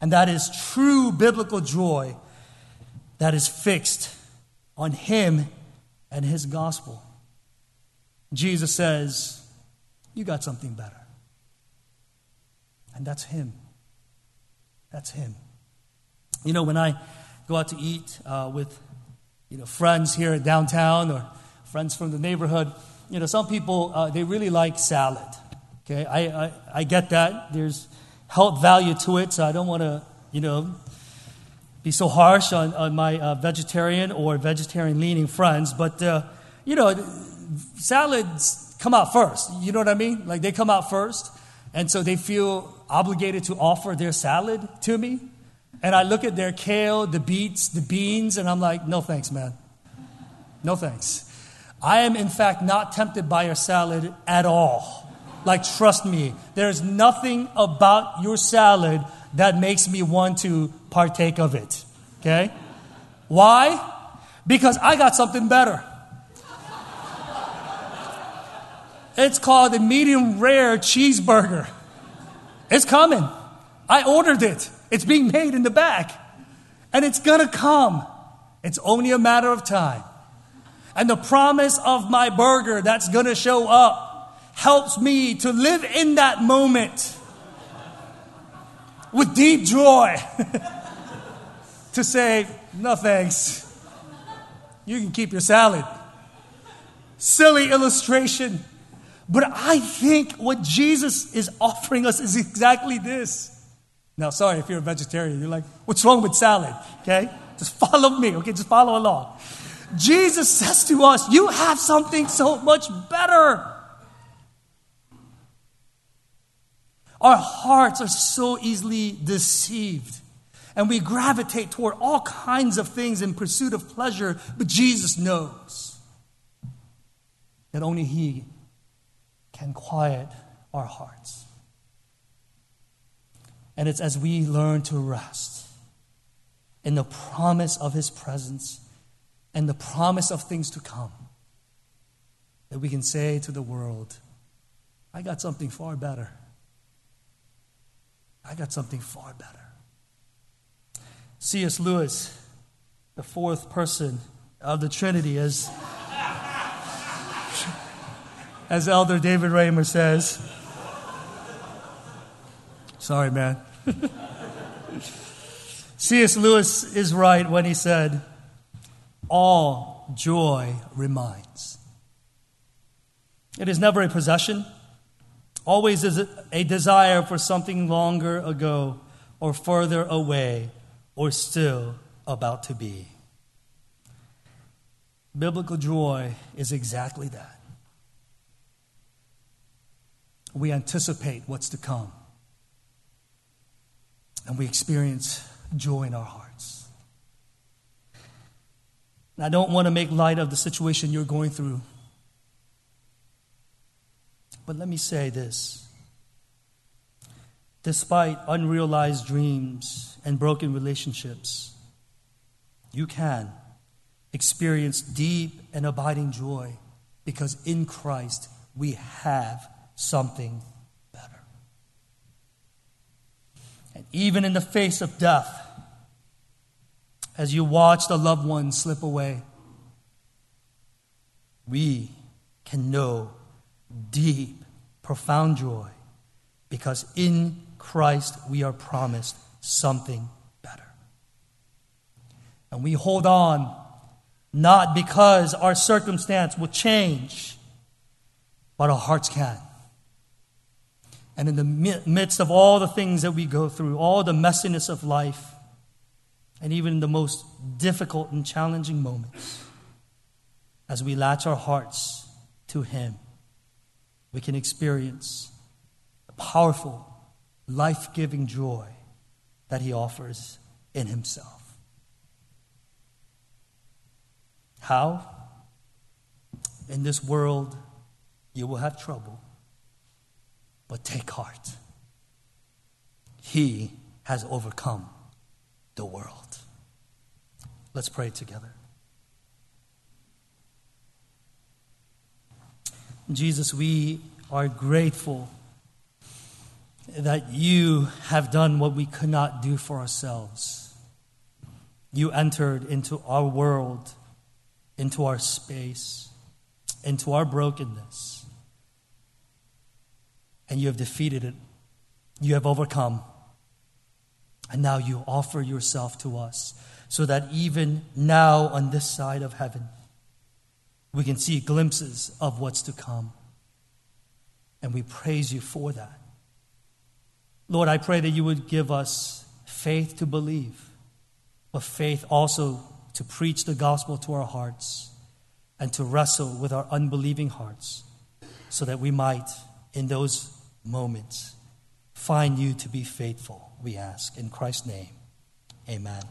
And 0.00 0.12
that 0.12 0.28
is 0.28 0.50
true 0.72 1.10
biblical 1.10 1.60
joy 1.60 2.14
that 3.18 3.34
is 3.34 3.48
fixed 3.48 4.14
on 4.76 4.92
him 4.92 5.46
and 6.10 6.24
his 6.24 6.46
gospel. 6.46 7.02
Jesus 8.32 8.74
says, 8.74 9.42
You 10.14 10.24
got 10.24 10.44
something 10.44 10.74
better. 10.74 10.94
And 12.94 13.06
that's 13.06 13.24
him. 13.24 13.52
That's 14.92 15.10
him. 15.10 15.34
You 16.44 16.52
know, 16.52 16.62
when 16.62 16.76
I 16.76 17.00
go 17.48 17.56
out 17.56 17.68
to 17.68 17.76
eat 17.76 18.18
uh, 18.26 18.50
with 18.52 18.78
you 19.48 19.58
know, 19.58 19.66
friends 19.66 20.14
here 20.14 20.38
downtown 20.38 21.10
or 21.10 21.26
friends 21.64 21.96
from 21.96 22.10
the 22.10 22.18
neighborhood, 22.18 22.72
you 23.10 23.20
know, 23.20 23.26
some 23.26 23.46
people, 23.46 23.92
uh, 23.94 24.10
they 24.10 24.24
really 24.24 24.50
like 24.50 24.78
salad. 24.78 25.28
Okay, 25.84 26.04
I, 26.04 26.46
I, 26.46 26.52
I 26.74 26.84
get 26.84 27.10
that. 27.10 27.52
There's 27.52 27.88
health 28.28 28.60
value 28.60 28.94
to 28.94 29.18
it, 29.18 29.32
so 29.32 29.44
I 29.44 29.52
don't 29.52 29.66
want 29.66 29.82
to, 29.82 30.02
you 30.32 30.40
know, 30.40 30.74
be 31.82 31.90
so 31.90 32.08
harsh 32.08 32.52
on, 32.52 32.74
on 32.74 32.94
my 32.94 33.18
uh, 33.18 33.34
vegetarian 33.36 34.12
or 34.12 34.36
vegetarian 34.36 35.00
leaning 35.00 35.26
friends. 35.26 35.72
But, 35.72 36.02
uh, 36.02 36.22
you 36.64 36.74
know, 36.74 36.94
salads 37.76 38.76
come 38.78 38.92
out 38.92 39.12
first. 39.12 39.50
You 39.60 39.72
know 39.72 39.78
what 39.78 39.88
I 39.88 39.94
mean? 39.94 40.26
Like 40.26 40.42
they 40.42 40.52
come 40.52 40.68
out 40.68 40.90
first. 40.90 41.32
And 41.72 41.90
so 41.90 42.02
they 42.02 42.16
feel 42.16 42.74
obligated 42.88 43.44
to 43.44 43.54
offer 43.54 43.94
their 43.94 44.12
salad 44.12 44.66
to 44.82 44.98
me. 44.98 45.20
And 45.82 45.94
I 45.94 46.02
look 46.02 46.24
at 46.24 46.34
their 46.34 46.52
kale, 46.52 47.06
the 47.06 47.20
beets, 47.20 47.68
the 47.68 47.80
beans, 47.80 48.36
and 48.36 48.48
I'm 48.48 48.60
like, 48.60 48.86
no 48.86 49.00
thanks, 49.00 49.30
man. 49.30 49.52
No 50.64 50.74
thanks. 50.76 51.27
I 51.82 52.00
am, 52.00 52.16
in 52.16 52.28
fact, 52.28 52.62
not 52.62 52.92
tempted 52.92 53.28
by 53.28 53.44
your 53.44 53.54
salad 53.54 54.12
at 54.26 54.46
all. 54.46 55.12
Like, 55.44 55.62
trust 55.62 56.04
me, 56.04 56.34
there's 56.54 56.82
nothing 56.82 57.48
about 57.54 58.22
your 58.22 58.36
salad 58.36 59.04
that 59.34 59.58
makes 59.58 59.88
me 59.88 60.02
want 60.02 60.38
to 60.38 60.72
partake 60.90 61.38
of 61.38 61.54
it. 61.54 61.84
Okay? 62.20 62.50
Why? 63.28 63.94
Because 64.46 64.78
I 64.78 64.96
got 64.96 65.14
something 65.14 65.48
better. 65.48 65.84
It's 69.16 69.38
called 69.38 69.72
the 69.72 69.80
medium 69.80 70.38
rare 70.38 70.78
cheeseburger. 70.78 71.68
It's 72.70 72.84
coming. 72.84 73.28
I 73.88 74.04
ordered 74.04 74.42
it. 74.42 74.70
It's 74.90 75.04
being 75.04 75.28
made 75.28 75.54
in 75.54 75.62
the 75.62 75.70
back. 75.70 76.12
And 76.92 77.04
it's 77.04 77.18
to 77.18 77.48
come. 77.48 78.06
It's 78.62 78.78
only 78.78 79.10
a 79.10 79.18
matter 79.18 79.50
of 79.50 79.64
time. 79.64 80.02
And 80.98 81.08
the 81.08 81.16
promise 81.16 81.78
of 81.84 82.10
my 82.10 82.28
burger 82.28 82.82
that's 82.82 83.08
going 83.08 83.26
to 83.26 83.36
show 83.36 83.68
up 83.68 84.42
helps 84.54 84.98
me 84.98 85.36
to 85.36 85.52
live 85.52 85.84
in 85.84 86.16
that 86.16 86.42
moment 86.42 87.16
with 89.12 89.32
deep 89.32 89.62
joy. 89.62 90.16
to 91.92 92.02
say, 92.02 92.48
no 92.74 92.96
thanks. 92.96 93.64
You 94.86 94.98
can 94.98 95.12
keep 95.12 95.30
your 95.30 95.40
salad. 95.40 95.84
Silly 97.16 97.70
illustration. 97.70 98.58
But 99.28 99.44
I 99.54 99.78
think 99.78 100.32
what 100.32 100.62
Jesus 100.62 101.32
is 101.32 101.48
offering 101.60 102.06
us 102.06 102.18
is 102.18 102.34
exactly 102.34 102.98
this. 102.98 103.54
Now, 104.16 104.30
sorry 104.30 104.58
if 104.58 104.68
you're 104.68 104.78
a 104.78 104.82
vegetarian, 104.82 105.38
you're 105.38 105.48
like, 105.48 105.64
what's 105.84 106.04
wrong 106.04 106.22
with 106.22 106.34
salad? 106.34 106.74
Okay? 107.02 107.30
Just 107.56 107.76
follow 107.76 108.18
me, 108.18 108.34
okay? 108.34 108.50
Just 108.50 108.66
follow 108.66 108.98
along. 108.98 109.38
Jesus 109.96 110.48
says 110.48 110.84
to 110.88 111.04
us, 111.04 111.30
You 111.30 111.48
have 111.48 111.78
something 111.78 112.28
so 112.28 112.58
much 112.58 112.86
better. 113.08 113.64
Our 117.20 117.36
hearts 117.36 118.00
are 118.00 118.08
so 118.08 118.58
easily 118.60 119.16
deceived. 119.22 120.20
And 120.76 120.88
we 120.88 121.00
gravitate 121.00 121.72
toward 121.72 121.94
all 122.00 122.20
kinds 122.20 122.78
of 122.78 122.88
things 122.88 123.20
in 123.20 123.34
pursuit 123.34 123.72
of 123.72 123.88
pleasure, 123.88 124.38
but 124.56 124.68
Jesus 124.68 125.18
knows 125.18 125.98
that 127.72 127.82
only 127.82 128.04
He 128.04 128.44
can 129.52 129.72
quiet 129.72 130.28
our 130.72 130.84
hearts. 130.84 131.46
And 133.76 133.88
it's 133.88 134.00
as 134.00 134.16
we 134.16 134.46
learn 134.46 134.82
to 134.82 134.98
rest 134.98 135.66
in 136.84 136.94
the 136.94 137.04
promise 137.04 137.76
of 137.76 137.92
His 137.92 138.10
presence 138.10 138.80
and 139.58 139.68
the 139.68 139.74
promise 139.74 140.30
of 140.30 140.44
things 140.44 140.70
to 140.70 140.78
come 140.78 141.10
that 142.70 142.78
we 142.78 142.88
can 142.88 143.02
say 143.02 143.40
to 143.40 143.50
the 143.50 143.60
world, 143.60 144.14
I 145.12 145.20
got 145.20 145.40
something 145.40 145.68
far 145.68 145.96
better. 145.96 146.30
I 148.48 148.54
got 148.54 148.72
something 148.72 149.00
far 149.00 149.34
better. 149.36 149.58
C.S. 151.40 151.80
Lewis, 151.80 152.40
the 153.16 153.24
fourth 153.24 153.68
person 153.68 154.20
of 154.60 154.80
the 154.80 154.88
Trinity, 154.88 155.38
as, 155.38 155.68
as 158.70 158.86
Elder 158.86 159.18
David 159.18 159.50
Raymer 159.50 159.82
says. 159.82 160.40
Sorry, 163.00 163.32
man. 163.32 163.56
C.S. 165.96 166.36
Lewis 166.36 166.94
is 166.94 167.12
right 167.12 167.50
when 167.50 167.64
he 167.64 167.74
said, 167.74 168.22
All 169.28 170.12
joy 170.14 170.74
reminds. 170.94 171.78
It 173.58 173.68
is 173.68 173.78
never 173.78 174.00
a 174.02 174.08
possession, 174.08 174.64
always 175.64 176.04
is 176.04 176.26
a 176.52 176.64
desire 176.64 177.22
for 177.22 177.36
something 177.38 177.88
longer 177.88 178.38
ago 178.38 179.00
or 179.40 179.52
further 179.52 180.04
away 180.04 180.70
or 181.14 181.30
still 181.30 181.96
about 182.26 182.62
to 182.64 182.74
be. 182.74 183.08
Biblical 185.36 185.76
joy 185.76 186.34
is 186.56 186.72
exactly 186.72 187.28
that. 187.28 187.60
We 190.54 190.72
anticipate 190.72 191.42
what's 191.46 191.68
to 191.70 191.76
come, 191.76 192.12
and 194.46 194.56
we 194.58 194.64
experience 194.64 195.46
joy 195.76 196.04
in 196.04 196.14
our 196.14 196.24
hearts. 196.24 196.47
And 199.38 199.44
I 199.44 199.50
don't 199.50 199.70
want 199.70 199.86
to 199.86 199.92
make 199.92 200.10
light 200.10 200.40
of 200.40 200.50
the 200.50 200.56
situation 200.56 201.12
you're 201.12 201.22
going 201.22 201.50
through, 201.50 201.80
but 204.66 204.74
let 204.74 204.88
me 204.88 204.96
say 204.96 205.30
this. 205.30 205.86
Despite 207.84 208.36
unrealized 208.48 209.28
dreams 209.28 210.18
and 210.24 210.40
broken 210.40 210.74
relationships, 210.74 211.72
you 212.92 213.06
can 213.06 213.52
experience 214.32 215.00
deep 215.00 215.60
and 215.72 215.86
abiding 215.86 216.32
joy 216.32 216.72
because 217.24 217.56
in 217.64 217.86
Christ 217.86 218.48
we 218.74 218.92
have 219.22 219.68
something 219.94 220.62
better. 221.12 221.38
And 223.94 224.04
even 224.10 224.44
in 224.44 224.52
the 224.52 224.60
face 224.60 225.00
of 225.00 225.16
death, 225.16 225.67
as 227.38 227.54
you 227.54 227.62
watch 227.62 228.08
the 228.08 228.18
loved 228.18 228.44
one 228.44 228.72
slip 228.72 229.04
away, 229.04 229.42
we 231.68 232.10
can 232.64 232.90
know 232.90 233.30
deep, 234.10 234.56
profound 235.02 235.56
joy 235.56 235.86
because 236.68 237.06
in 237.14 237.62
Christ 237.78 238.36
we 238.50 238.64
are 238.64 238.72
promised 238.72 239.36
something 239.60 240.28
better. 240.62 240.82
And 242.72 242.82
we 242.82 242.94
hold 242.94 243.24
on 243.24 243.74
not 244.52 244.94
because 244.94 245.54
our 245.54 245.76
circumstance 245.76 246.58
will 246.58 246.68
change, 246.68 247.56
but 248.76 248.90
our 248.90 248.98
hearts 248.98 249.28
can. 249.28 249.58
And 251.36 251.48
in 251.48 251.54
the 251.54 251.64
midst 251.64 252.40
of 252.40 252.50
all 252.50 252.80
the 252.80 252.88
things 252.88 253.22
that 253.22 253.32
we 253.32 253.46
go 253.46 253.68
through, 253.68 253.96
all 253.96 254.24
the 254.24 254.32
messiness 254.32 254.90
of 254.90 255.04
life, 255.04 255.44
and 256.60 256.72
even 256.72 256.94
in 256.94 257.00
the 257.00 257.08
most 257.08 257.44
difficult 257.78 258.32
and 258.32 258.44
challenging 258.44 259.02
moments, 259.02 259.64
as 260.88 261.04
we 261.04 261.14
latch 261.14 261.46
our 261.46 261.56
hearts 261.56 262.28
to 262.68 262.82
Him, 262.82 263.14
we 264.32 264.40
can 264.40 264.54
experience 264.54 265.52
the 266.26 266.32
powerful, 266.32 267.06
life 267.66 268.12
giving 268.14 268.46
joy 268.46 268.86
that 269.68 269.82
He 269.82 269.92
offers 269.92 270.58
in 270.94 271.06
Himself. 271.06 271.74
How? 274.80 275.26
In 276.88 277.02
this 277.02 277.22
world, 277.22 277.76
you 278.54 278.66
will 278.66 278.76
have 278.76 279.00
trouble, 279.02 279.40
but 280.88 281.04
take 281.04 281.30
heart. 281.30 281.68
He 283.42 283.92
has 284.24 284.44
overcome 284.48 285.08
the 285.94 286.06
world. 286.06 286.47
Let's 287.94 288.08
pray 288.08 288.30
together. 288.30 288.72
Jesus, 293.30 293.74
we 293.74 294.20
are 294.50 294.68
grateful 294.68 295.50
that 297.16 297.52
you 297.52 298.08
have 298.28 298.50
done 298.50 298.78
what 298.78 298.94
we 298.94 299.06
could 299.06 299.28
not 299.28 299.62
do 299.62 299.76
for 299.76 299.98
ourselves. 299.98 300.94
You 302.12 302.30
entered 302.30 302.84
into 302.84 303.22
our 303.26 303.44
world 303.44 304.14
into 304.98 305.24
our 305.24 305.38
space, 305.38 306.28
into 307.04 307.32
our 307.32 307.44
brokenness. 307.44 308.44
And 310.68 310.80
you 310.80 310.88
have 310.88 310.96
defeated 310.96 311.44
it. 311.44 311.54
You 312.40 312.54
have 312.54 312.66
overcome. 312.66 313.22
And 314.70 314.82
now 314.82 314.98
you 314.98 315.24
offer 315.26 315.62
yourself 315.62 316.18
to 316.18 316.36
us 316.36 316.74
so 317.08 317.26
that 317.26 317.48
even 317.52 318.02
now 318.14 318.68
on 318.68 318.90
this 318.90 319.08
side 319.08 319.42
of 319.42 319.54
heaven, 319.54 319.88
we 321.12 321.24
can 321.24 321.36
see 321.36 321.60
glimpses 321.60 322.36
of 322.40 322.60
what's 322.60 322.82
to 322.82 322.92
come. 322.92 323.32
And 324.82 324.94
we 324.94 325.02
praise 325.02 325.52
you 325.52 325.60
for 325.60 325.92
that. 325.92 326.20
Lord, 327.68 327.88
I 327.88 327.98
pray 327.98 328.20
that 328.20 328.30
you 328.30 328.44
would 328.44 328.68
give 328.68 328.90
us 328.90 329.44
faith 329.66 330.18
to 330.18 330.26
believe, 330.26 330.90
but 331.72 331.82
faith 331.82 332.24
also 332.30 332.80
to 333.14 333.24
preach 333.24 333.64
the 333.64 333.74
gospel 333.74 334.16
to 334.18 334.34
our 334.34 334.46
hearts 334.46 335.10
and 335.80 335.92
to 335.94 336.04
wrestle 336.04 336.56
with 336.60 336.72
our 336.72 336.86
unbelieving 336.90 337.48
hearts 337.48 338.04
so 338.68 338.84
that 338.84 339.00
we 339.00 339.10
might, 339.10 339.48
in 339.92 340.06
those 340.06 340.52
moments, 340.84 341.54
find 342.14 342.58
you 342.58 342.74
to 342.74 342.88
be 342.88 343.04
faithful, 343.04 343.72
we 343.82 343.96
ask. 343.96 344.36
In 344.38 344.50
Christ's 344.50 344.86
name, 344.86 345.08
amen. 345.88 346.22